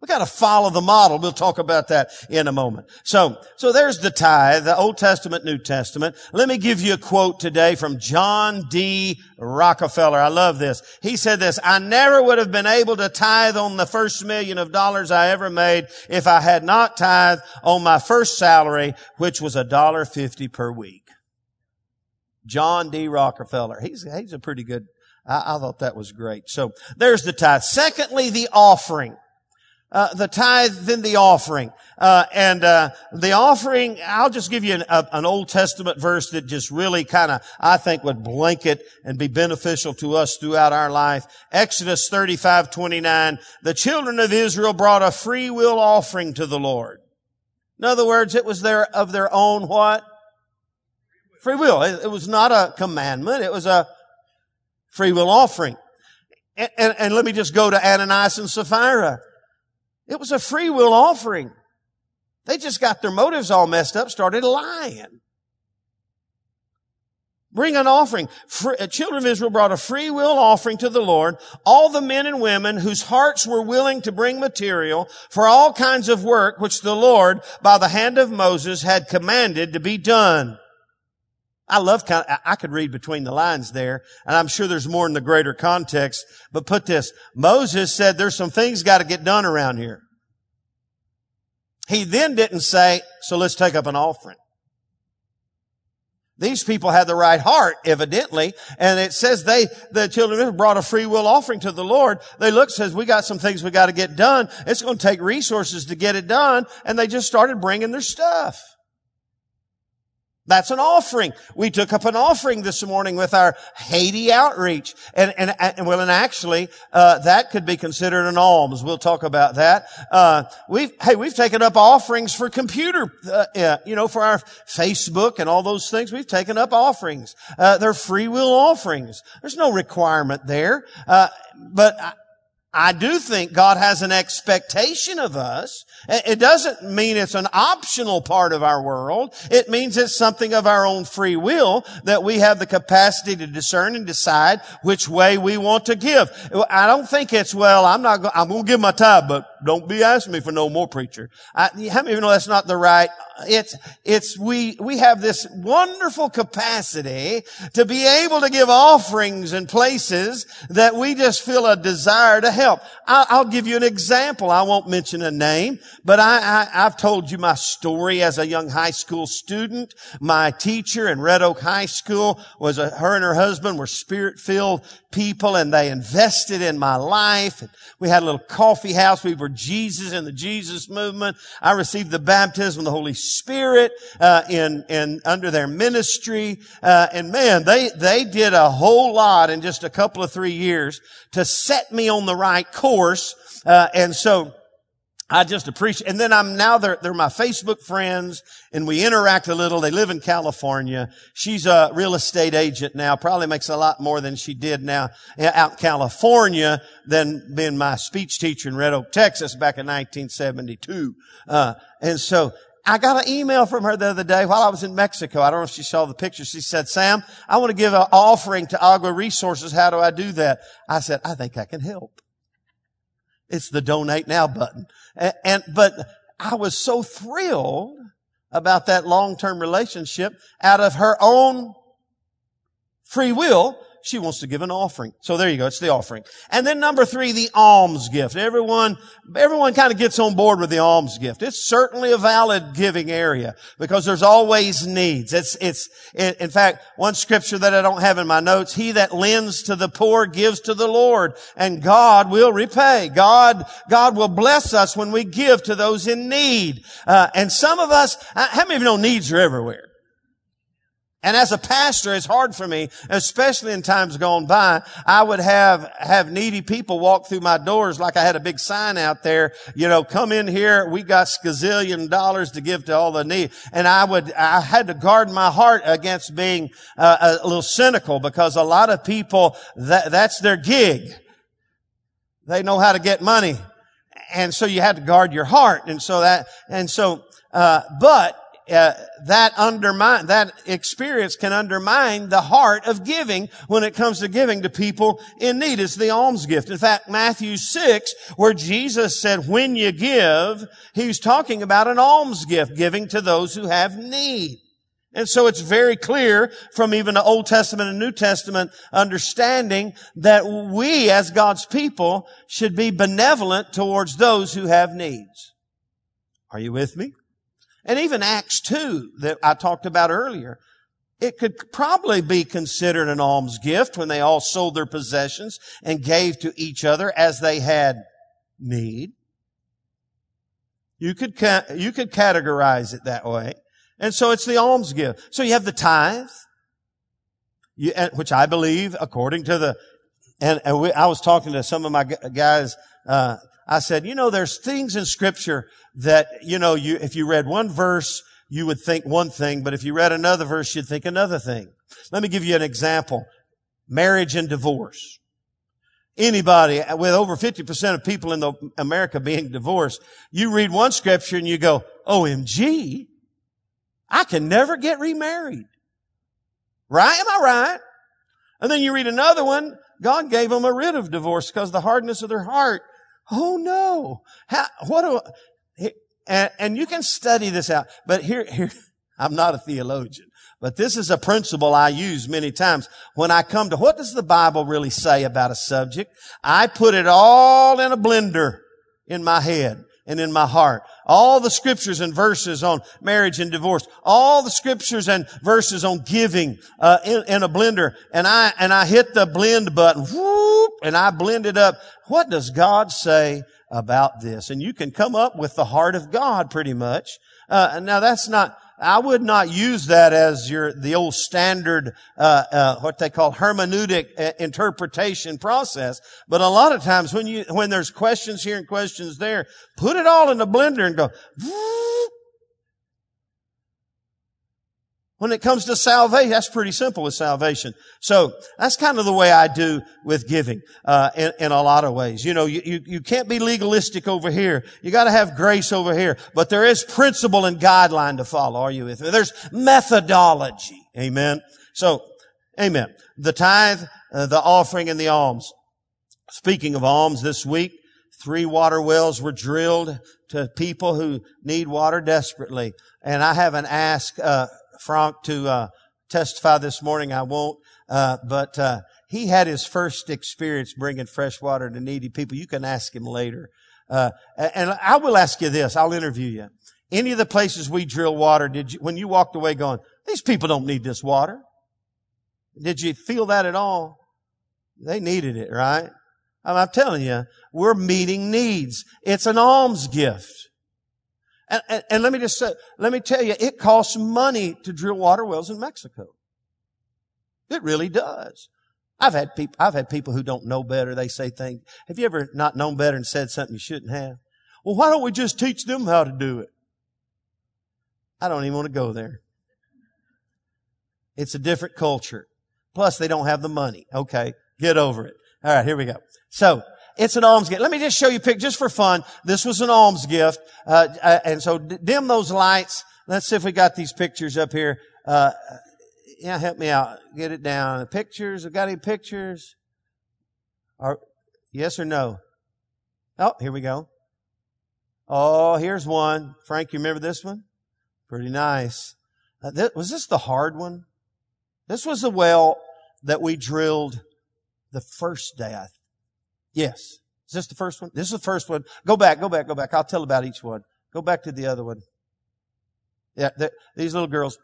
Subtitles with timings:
[0.00, 1.18] We got to follow the model.
[1.18, 2.86] We'll talk about that in a moment.
[3.02, 6.14] So, so there's the tithe, the Old Testament, New Testament.
[6.32, 9.18] Let me give you a quote today from John D.
[9.38, 10.20] Rockefeller.
[10.20, 10.82] I love this.
[11.02, 14.58] He said this, I never would have been able to tithe on the first million
[14.58, 19.40] of dollars I ever made if I had not tithed on my first salary, which
[19.40, 21.07] was a dollar fifty per week.
[22.48, 23.06] John D.
[23.06, 23.80] Rockefeller.
[23.80, 24.86] He's, he's a pretty good,
[25.26, 26.48] I, I thought that was great.
[26.48, 27.62] So there's the tithe.
[27.62, 29.16] Secondly, the offering.
[29.90, 31.72] Uh, the tithe, then the offering.
[31.96, 36.30] Uh, and uh, the offering, I'll just give you an, a, an Old Testament verse
[36.30, 40.74] that just really kind of, I think, would blanket and be beneficial to us throughout
[40.74, 41.24] our life.
[41.52, 43.38] Exodus 35, 29.
[43.62, 47.00] The children of Israel brought a free will offering to the Lord.
[47.78, 50.04] In other words, it was their, of their own what?
[51.40, 51.82] Free will.
[51.82, 53.42] It, was not a commandment.
[53.42, 53.86] It was a
[54.90, 55.76] free will offering.
[56.56, 59.20] And, and, and let me just go to Ananias and Sapphira.
[60.08, 61.50] It was a free will offering.
[62.46, 65.20] They just got their motives all messed up, started lying.
[67.52, 68.28] Bring an offering.
[68.64, 71.36] Uh, children of Israel brought a free will offering to the Lord.
[71.64, 76.08] All the men and women whose hearts were willing to bring material for all kinds
[76.08, 80.58] of work which the Lord, by the hand of Moses, had commanded to be done.
[81.68, 84.88] I love kind of, I could read between the lines there, and I'm sure there's
[84.88, 87.12] more in the greater context, but put this.
[87.34, 90.02] Moses said there's some things got to get done around here.
[91.88, 94.36] He then didn't say, so let's take up an offering.
[96.38, 100.56] These people had the right heart, evidently, and it says they, the children of Israel
[100.56, 102.20] brought a free will offering to the Lord.
[102.38, 104.48] They looked, says, we got some things we got to get done.
[104.64, 108.00] It's going to take resources to get it done, and they just started bringing their
[108.00, 108.62] stuff.
[110.48, 111.32] That's an offering.
[111.54, 114.94] We took up an offering this morning with our Haiti outreach.
[115.12, 118.82] And, and, and well, and actually, uh, that could be considered an alms.
[118.82, 119.86] We'll talk about that.
[120.10, 125.38] Uh, we've, hey, we've taken up offerings for computer, uh, you know, for our Facebook
[125.38, 126.12] and all those things.
[126.12, 127.36] We've taken up offerings.
[127.58, 129.22] Uh, they're free will offerings.
[129.42, 130.86] There's no requirement there.
[131.06, 132.12] Uh, but I
[132.92, 135.84] do think God has an expectation of us.
[136.08, 139.34] It doesn't mean it's an optional part of our world.
[139.50, 143.46] It means it's something of our own free will that we have the capacity to
[143.46, 146.30] discern and decide which way we want to give.
[146.70, 149.88] I don't think it's, well, I'm not I'm going to give my tithe, but don't
[149.88, 151.30] be asking me for no more preacher.
[151.54, 153.10] I, how many of you know that's not the right
[153.46, 157.42] it's, it's, we, we have this wonderful capacity
[157.74, 162.50] to be able to give offerings in places that we just feel a desire to
[162.50, 162.80] help.
[163.06, 164.50] I'll, I'll give you an example.
[164.50, 168.46] I won't mention a name, but I, I, I've told you my story as a
[168.46, 169.94] young high school student.
[170.20, 174.84] My teacher in Red Oak High School was a, her and her husband were spirit-filled
[175.12, 177.62] people and they invested in my life.
[177.98, 179.24] We had a little coffee house.
[179.24, 181.36] We were Jesus and the Jesus movement.
[181.60, 187.08] I received the baptism of the Holy Spirit uh, in in under their ministry, uh,
[187.12, 191.00] and man, they they did a whole lot in just a couple of three years
[191.32, 194.54] to set me on the right course, uh, and so.
[195.30, 199.46] I just appreciate, and then I'm now they're, they're my Facebook friends and we interact
[199.48, 199.80] a little.
[199.80, 201.10] They live in California.
[201.34, 205.10] She's a real estate agent now, probably makes a lot more than she did now
[205.38, 211.14] out in California than being my speech teacher in Red Oak, Texas back in 1972.
[211.46, 212.54] Uh, and so
[212.86, 215.42] I got an email from her the other day while I was in Mexico.
[215.42, 216.46] I don't know if she saw the picture.
[216.46, 219.72] She said, Sam, I want to give an offering to Agua Resources.
[219.72, 220.60] How do I do that?
[220.88, 222.22] I said, I think I can help.
[223.50, 224.86] It's the donate now button.
[225.44, 225.94] And, but
[226.38, 227.98] I was so thrilled
[228.52, 231.74] about that long-term relationship out of her own
[233.04, 235.12] free will she wants to give an offering.
[235.20, 235.66] So there you go.
[235.66, 236.24] It's the offering.
[236.50, 238.36] And then number three, the alms gift.
[238.36, 238.96] Everyone,
[239.36, 241.42] everyone kind of gets on board with the alms gift.
[241.42, 245.32] It's certainly a valid giving area because there's always needs.
[245.32, 249.14] It's, it's, in fact, one scripture that I don't have in my notes, he that
[249.14, 253.10] lends to the poor gives to the Lord and God will repay.
[253.14, 256.84] God, God will bless us when we give to those in need.
[257.06, 259.84] Uh, and some of us, how many of you know needs are everywhere?
[261.20, 264.82] And as a pastor, it's hard for me, especially in times gone by.
[265.04, 268.60] I would have, have needy people walk through my doors like I had a big
[268.60, 270.88] sign out there, you know, come in here.
[270.88, 273.50] We got gazillion dollars to give to all the need.
[273.72, 278.20] And I would, I had to guard my heart against being uh, a little cynical
[278.20, 281.10] because a lot of people, that, that's their gig.
[282.46, 283.56] They know how to get money.
[284.32, 285.88] And so you had to guard your heart.
[285.88, 288.94] And so that, and so, uh, but uh,
[289.26, 294.62] that undermine that experience can undermine the heart of giving when it comes to giving
[294.62, 295.80] to people in need.
[295.80, 296.70] It's the alms gift.
[296.70, 302.44] In fact, Matthew six, where Jesus said, "When you give," he's talking about an alms
[302.44, 304.58] gift, giving to those who have need.
[305.14, 310.46] And so it's very clear from even the Old Testament and New Testament understanding that
[310.46, 315.54] we as God's people should be benevolent towards those who have needs.
[316.52, 317.14] Are you with me?
[317.84, 320.58] And even Acts 2 that I talked about earlier,
[321.20, 326.02] it could probably be considered an alms gift when they all sold their possessions and
[326.02, 328.04] gave to each other as they had
[328.58, 329.12] need.
[330.98, 331.34] You could,
[331.74, 333.54] you could categorize it that way.
[333.98, 335.34] And so it's the alms gift.
[335.34, 336.28] So you have the tithe,
[337.76, 339.76] you, which I believe, according to the,
[340.40, 344.14] and, and we, I was talking to some of my guys, uh, I said, you
[344.14, 348.64] know, there's things in scripture that, you know, you, if you read one verse, you
[348.66, 351.68] would think one thing, but if you read another verse, you'd think another thing.
[352.10, 353.26] Let me give you an example.
[353.86, 355.18] Marriage and divorce.
[356.16, 360.02] Anybody with over 50% of people in the, America being divorced,
[360.32, 363.06] you read one scripture and you go, OMG,
[364.08, 365.66] I can never get remarried.
[366.88, 367.18] Right?
[367.20, 367.80] Am I right?
[368.60, 371.82] And then you read another one, God gave them a writ of divorce because the
[371.82, 372.82] hardness of their heart.
[373.30, 374.22] Oh no.
[374.46, 375.90] How, what do,
[376.28, 378.70] and, and you can study this out, but here, here,
[379.18, 380.28] I'm not a theologian,
[380.60, 382.88] but this is a principle I use many times.
[383.14, 386.12] When I come to what does the Bible really say about a subject?
[386.44, 388.60] I put it all in a blender
[389.06, 390.82] in my head and in my heart.
[391.08, 393.88] All the scriptures and verses on marriage and divorce.
[394.04, 397.94] All the scriptures and verses on giving uh, in, in, a blender.
[398.12, 400.04] And I and I hit the blend button.
[400.04, 401.76] Whoop, and I blend it up.
[402.06, 404.50] What does God say about this?
[404.50, 407.18] And you can come up with the heart of God pretty much.
[407.48, 412.44] Uh, now that's not I would not use that as your the old standard uh,
[412.52, 416.00] uh, what they call hermeneutic uh, interpretation process.
[416.28, 419.96] But a lot of times when you when there's questions here and questions there, put
[419.96, 421.10] it all in the blender and go.
[425.18, 427.74] When it comes to salvation, that's pretty simple with salvation.
[428.00, 431.82] So that's kind of the way I do with giving uh, in, in, a lot
[431.82, 432.24] of ways.
[432.24, 434.64] You know, you, you, you can't be legalistic over here.
[434.80, 436.18] You got to have grace over here.
[436.34, 438.60] But there is principle and guideline to follow.
[438.60, 439.10] Are you with me?
[439.10, 440.80] There's methodology.
[440.96, 441.40] Amen.
[441.74, 442.00] So,
[442.60, 442.94] amen.
[443.16, 445.50] The tithe, uh, the offering, and the alms.
[446.30, 447.72] Speaking of alms, this week
[448.22, 452.72] three water wells were drilled to people who need water desperately.
[453.02, 454.20] And I haven't asked.
[454.20, 454.46] Uh,
[454.80, 455.68] Frank to uh,
[456.08, 457.12] testify this morning.
[457.12, 462.08] I won't, uh, but uh, he had his first experience bringing fresh water to needy
[462.08, 462.36] people.
[462.36, 463.48] You can ask him later.
[463.90, 465.76] Uh, and I will ask you this.
[465.76, 466.48] I'll interview you.
[466.90, 470.22] Any of the places we drill water, did you, when you walked away going, these
[470.22, 471.40] people don't need this water?
[472.60, 473.98] Did you feel that at all?
[474.80, 475.90] They needed it, right?
[476.44, 478.84] I'm telling you, we're meeting needs.
[479.02, 480.47] It's an alms gift.
[481.50, 484.72] And, and, and, let me just say, let me tell you, it costs money to
[484.72, 486.08] drill water wells in Mexico.
[487.48, 488.48] It really does.
[489.00, 490.94] I've had people, I've had people who don't know better.
[490.94, 491.62] They say things.
[491.86, 494.16] Have you ever not known better and said something you shouldn't have?
[494.64, 496.50] Well, why don't we just teach them how to do it?
[498.20, 499.20] I don't even want to go there.
[501.16, 502.26] It's a different culture.
[502.74, 503.86] Plus, they don't have the money.
[503.94, 504.34] Okay.
[504.60, 505.14] Get over it.
[505.42, 505.64] All right.
[505.64, 505.96] Here we go.
[506.30, 506.62] So,
[506.98, 507.62] it's an alms gift.
[507.62, 509.04] Let me just show you a picture, just for fun.
[509.24, 510.40] This was an alms gift.
[510.66, 512.84] Uh, uh, and so dim those lights.
[513.06, 514.80] Let's see if we got these pictures up here.
[515.06, 515.30] Uh,
[516.18, 516.98] yeah, help me out.
[517.16, 517.86] Get it down.
[517.86, 518.42] Pictures.
[518.42, 519.54] Have got any pictures?
[520.78, 520.98] Or,
[521.52, 522.18] yes or no?
[523.18, 523.88] Oh, here we go.
[525.08, 526.34] Oh, here's one.
[526.46, 527.44] Frank, you remember this one?
[528.08, 528.96] Pretty nice.
[529.42, 530.84] Uh, th- was this the hard one?
[531.68, 532.60] This was the well
[533.04, 534.00] that we drilled
[534.72, 535.66] the first day, I
[536.58, 536.98] Yes.
[537.28, 537.92] Is this the first one?
[537.94, 538.64] This is the first one.
[538.84, 539.72] Go back, go back, go back.
[539.72, 540.62] I'll tell about each one.
[540.92, 541.82] Go back to the other one.
[543.14, 543.30] Yeah,
[543.76, 544.38] these little girls.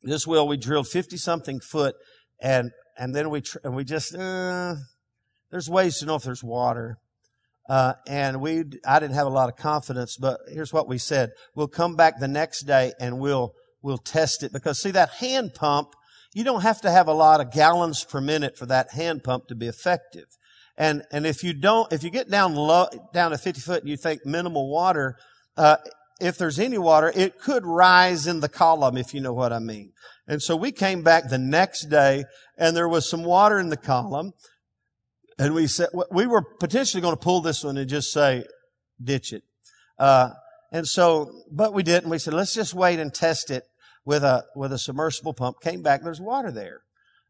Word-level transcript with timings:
This 0.00 0.26
well, 0.26 0.48
we 0.48 0.56
drilled 0.56 0.88
50 0.88 1.18
something 1.18 1.60
foot 1.60 1.96
and, 2.40 2.70
and 2.96 3.14
then 3.14 3.28
we, 3.28 3.42
tr- 3.42 3.58
and 3.62 3.76
we 3.76 3.84
just, 3.84 4.14
uh, 4.14 4.76
there's 5.50 5.68
ways 5.68 5.98
to 5.98 6.06
know 6.06 6.14
if 6.14 6.22
there's 6.22 6.42
water. 6.42 6.96
Uh, 7.68 7.92
and 8.06 8.40
we, 8.40 8.64
I 8.86 8.98
didn't 8.98 9.16
have 9.16 9.26
a 9.26 9.30
lot 9.30 9.50
of 9.50 9.56
confidence, 9.56 10.16
but 10.16 10.40
here's 10.50 10.72
what 10.72 10.88
we 10.88 10.96
said. 10.96 11.32
We'll 11.54 11.68
come 11.68 11.94
back 11.94 12.20
the 12.20 12.28
next 12.28 12.62
day 12.62 12.94
and 12.98 13.18
we'll, 13.18 13.52
we'll 13.82 13.98
test 13.98 14.42
it 14.42 14.52
because 14.52 14.80
see 14.80 14.92
that 14.92 15.10
hand 15.10 15.52
pump, 15.54 15.88
you 16.32 16.44
don't 16.44 16.62
have 16.62 16.80
to 16.82 16.90
have 16.90 17.06
a 17.06 17.12
lot 17.12 17.42
of 17.42 17.52
gallons 17.52 18.02
per 18.02 18.22
minute 18.22 18.56
for 18.56 18.64
that 18.64 18.92
hand 18.92 19.24
pump 19.24 19.48
to 19.48 19.54
be 19.54 19.66
effective. 19.66 20.24
And, 20.78 21.02
and 21.10 21.26
if 21.26 21.42
you 21.42 21.52
don't, 21.52 21.92
if 21.92 22.04
you 22.04 22.10
get 22.10 22.30
down 22.30 22.54
low, 22.54 22.86
down 23.12 23.32
to 23.32 23.38
50 23.38 23.60
foot 23.60 23.82
and 23.82 23.90
you 23.90 23.96
think 23.96 24.24
minimal 24.24 24.70
water, 24.70 25.16
uh, 25.56 25.76
if 26.20 26.38
there's 26.38 26.60
any 26.60 26.78
water, 26.78 27.12
it 27.14 27.40
could 27.40 27.66
rise 27.66 28.28
in 28.28 28.38
the 28.38 28.48
column, 28.48 28.96
if 28.96 29.12
you 29.12 29.20
know 29.20 29.32
what 29.32 29.52
I 29.52 29.58
mean. 29.58 29.92
And 30.28 30.40
so 30.40 30.54
we 30.54 30.70
came 30.70 31.02
back 31.02 31.28
the 31.28 31.38
next 31.38 31.86
day 31.86 32.24
and 32.56 32.76
there 32.76 32.88
was 32.88 33.10
some 33.10 33.24
water 33.24 33.58
in 33.58 33.70
the 33.70 33.76
column. 33.76 34.32
And 35.36 35.52
we 35.52 35.66
said, 35.66 35.88
we 36.12 36.26
were 36.26 36.42
potentially 36.42 37.00
going 37.00 37.14
to 37.14 37.20
pull 37.20 37.40
this 37.40 37.64
one 37.64 37.76
and 37.76 37.88
just 37.88 38.12
say, 38.12 38.44
ditch 39.02 39.32
it. 39.32 39.42
Uh, 39.98 40.30
and 40.70 40.86
so, 40.86 41.42
but 41.50 41.72
we 41.72 41.82
didn't. 41.82 42.10
We 42.10 42.18
said, 42.18 42.34
let's 42.34 42.54
just 42.54 42.74
wait 42.74 43.00
and 43.00 43.12
test 43.12 43.50
it 43.50 43.64
with 44.04 44.22
a, 44.22 44.44
with 44.54 44.72
a 44.72 44.78
submersible 44.78 45.34
pump. 45.34 45.60
Came 45.60 45.82
back, 45.82 46.02
there's 46.02 46.20
water 46.20 46.52
there. 46.52 46.82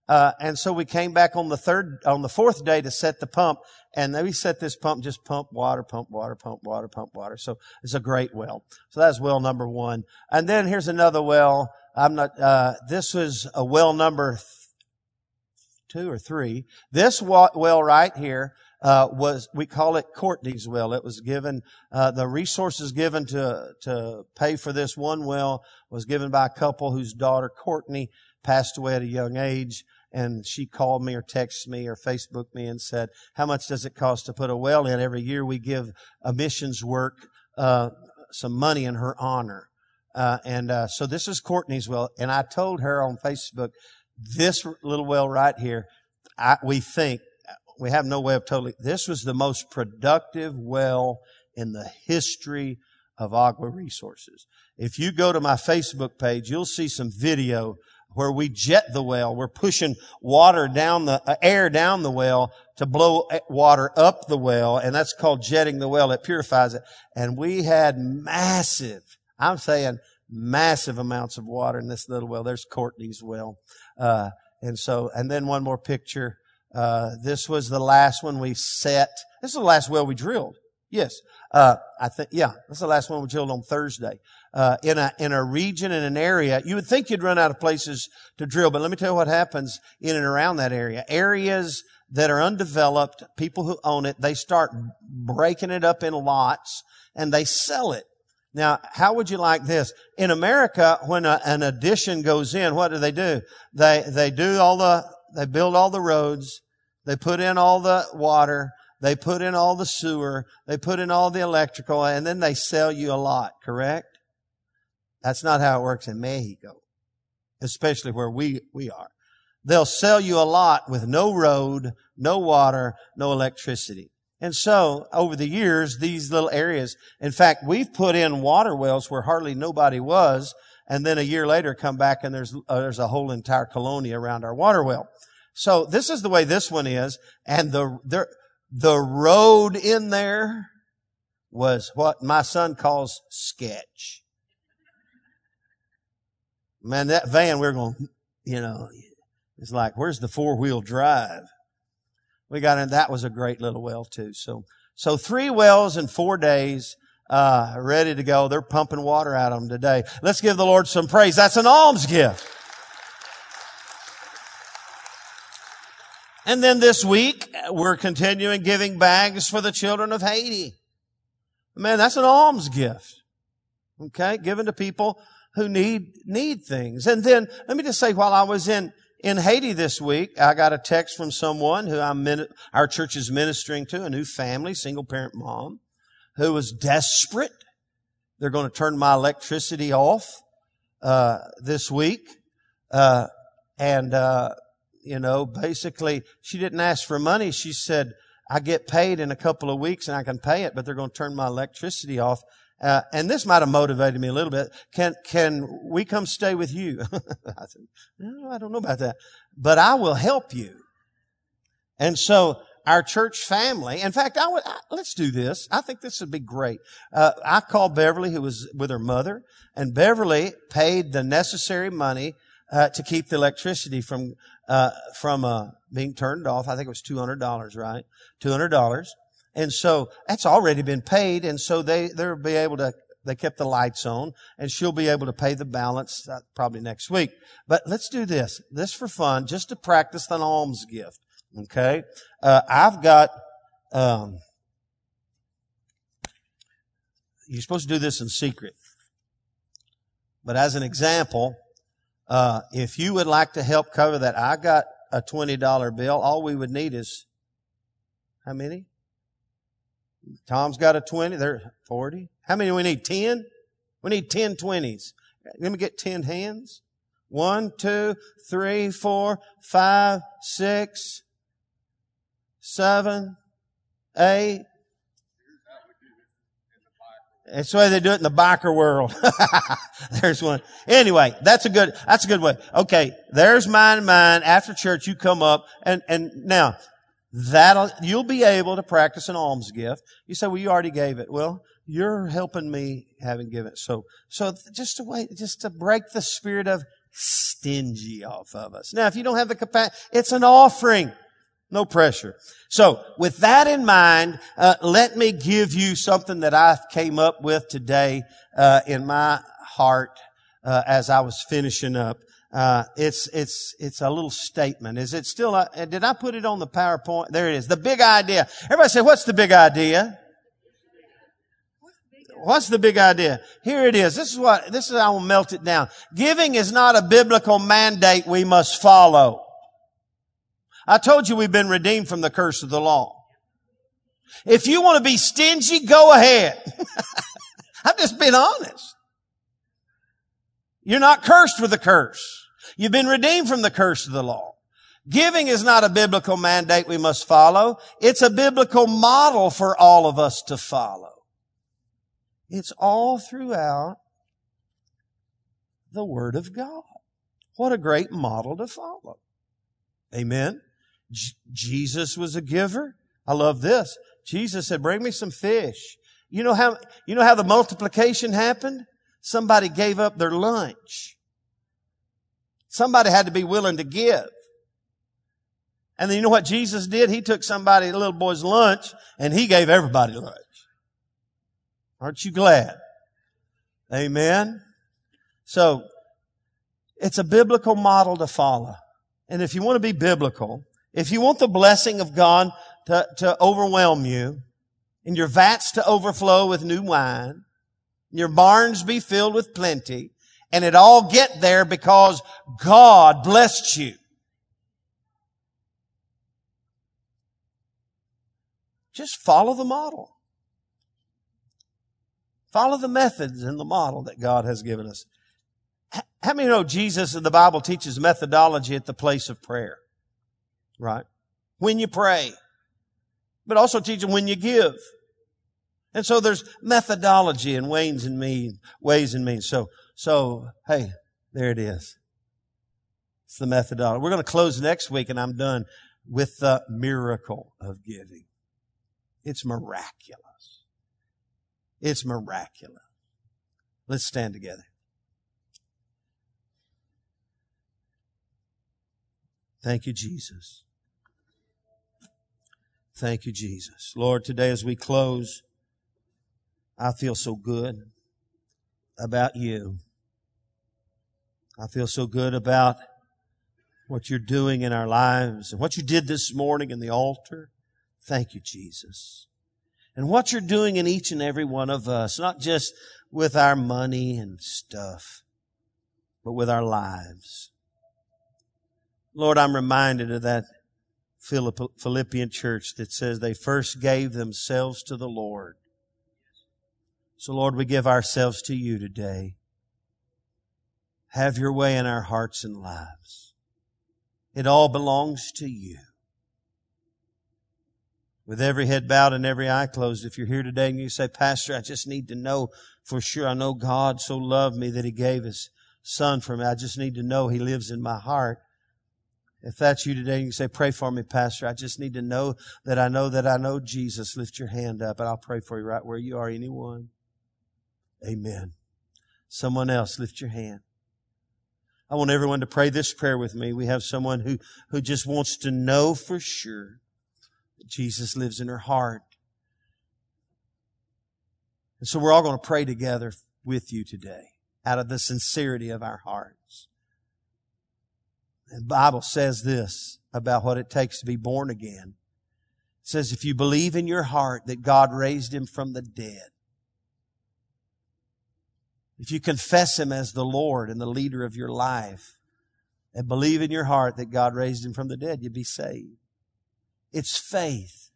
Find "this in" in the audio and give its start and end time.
99.64-100.30, 247.98-248.28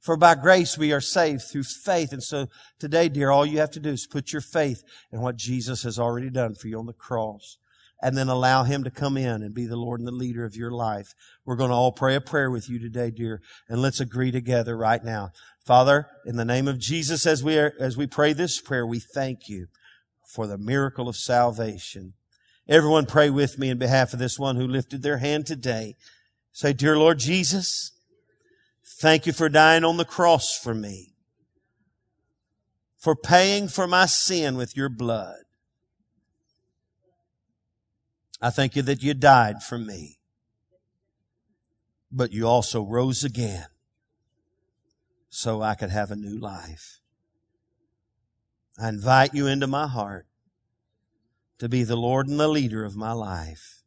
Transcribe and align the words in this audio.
For 0.00 0.16
by 0.16 0.34
grace 0.34 0.76
we 0.76 0.92
are 0.92 1.00
saved 1.00 1.42
through 1.50 1.62
faith. 1.62 2.12
And 2.12 2.22
so 2.22 2.48
today, 2.78 3.08
dear, 3.08 3.30
all 3.30 3.46
you 3.46 3.60
have 3.60 3.70
to 3.70 3.80
do 3.80 3.90
is 3.90 4.06
put 4.06 4.32
your 4.32 4.42
faith 4.42 4.82
in 5.12 5.20
what 5.20 5.36
Jesus 5.36 5.84
has 5.84 5.98
already 5.98 6.28
done 6.28 6.54
for 6.54 6.68
you 6.68 6.78
on 6.78 6.86
the 6.86 6.92
cross. 6.92 7.56
And 8.04 8.16
then 8.16 8.28
allow 8.28 8.64
Him 8.64 8.82
to 8.82 8.90
come 8.90 9.16
in 9.16 9.42
and 9.42 9.54
be 9.54 9.64
the 9.64 9.76
Lord 9.76 10.00
and 10.00 10.08
the 10.08 10.12
leader 10.12 10.44
of 10.44 10.56
your 10.56 10.72
life. 10.72 11.14
We're 11.44 11.54
going 11.54 11.70
to 11.70 11.76
all 11.76 11.92
pray 11.92 12.16
a 12.16 12.20
prayer 12.20 12.50
with 12.50 12.68
you 12.68 12.80
today, 12.80 13.12
dear. 13.12 13.40
And 13.68 13.80
let's 13.80 14.00
agree 14.00 14.32
together 14.32 14.76
right 14.76 15.04
now. 15.04 15.30
Father, 15.64 16.08
in 16.26 16.34
the 16.34 16.44
name 16.44 16.66
of 16.66 16.80
Jesus, 16.80 17.24
as 17.24 17.44
we 17.44 17.56
are, 17.56 17.72
as 17.78 17.96
we 17.96 18.08
pray 18.08 18.32
this 18.32 18.60
prayer, 18.60 18.84
we 18.84 18.98
thank 18.98 19.48
you 19.48 19.68
for 20.26 20.46
the 20.46 20.58
miracle 20.58 21.08
of 21.08 21.16
salvation. 21.16 22.14
Everyone 22.68 23.06
pray 23.06 23.30
with 23.30 23.58
me 23.58 23.70
in 23.70 23.78
behalf 23.78 24.12
of 24.12 24.18
this 24.18 24.38
one 24.38 24.56
who 24.56 24.66
lifted 24.66 25.02
their 25.02 25.18
hand 25.18 25.46
today. 25.46 25.96
Say, 26.52 26.72
Dear 26.72 26.96
Lord 26.96 27.18
Jesus, 27.18 27.92
Thank 28.84 29.26
you 29.26 29.32
for 29.32 29.48
dying 29.48 29.84
on 29.84 29.96
the 29.96 30.04
cross 30.04 30.56
for 30.56 30.74
me. 30.74 31.08
for 32.96 33.16
paying 33.16 33.66
for 33.66 33.88
my 33.88 34.06
sin 34.06 34.56
with 34.56 34.76
your 34.76 34.88
blood. 34.88 35.40
I 38.40 38.50
thank 38.50 38.76
you 38.76 38.82
that 38.82 39.02
you 39.02 39.12
died 39.12 39.60
for 39.60 39.76
me, 39.76 40.20
but 42.12 42.30
you 42.32 42.46
also 42.46 42.80
rose 42.80 43.24
again 43.24 43.66
so 45.28 45.62
I 45.62 45.74
could 45.74 45.90
have 45.90 46.12
a 46.12 46.16
new 46.16 46.38
life. 46.38 47.00
I 48.78 48.88
invite 48.88 49.34
you 49.34 49.46
into 49.46 49.66
my 49.66 49.86
heart 49.86 50.26
to 51.58 51.68
be 51.68 51.84
the 51.84 51.96
Lord 51.96 52.28
and 52.28 52.40
the 52.40 52.48
leader 52.48 52.84
of 52.84 52.96
my 52.96 53.12
life. 53.12 53.82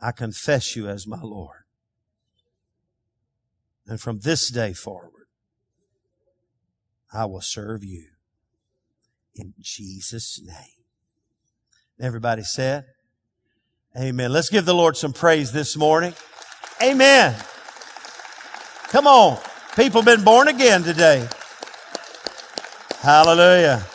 I 0.00 0.12
confess 0.12 0.74
you 0.74 0.88
as 0.88 1.06
my 1.06 1.20
Lord. 1.22 1.64
And 3.86 4.00
from 4.00 4.20
this 4.20 4.50
day 4.50 4.72
forward, 4.72 5.26
I 7.12 7.26
will 7.26 7.40
serve 7.40 7.84
you 7.84 8.06
in 9.34 9.54
Jesus' 9.60 10.40
name. 10.42 10.84
Everybody 12.00 12.42
said, 12.42 12.86
Amen. 13.98 14.32
Let's 14.32 14.48
give 14.48 14.64
the 14.64 14.74
Lord 14.74 14.96
some 14.96 15.12
praise 15.12 15.50
this 15.50 15.76
morning. 15.76 16.14
Amen. 16.80 17.34
Come 18.88 19.06
on. 19.06 19.38
People 19.74 20.02
been 20.02 20.22
born 20.22 20.46
again 20.48 20.82
today. 20.82 21.28
Hallelujah. 23.02 23.89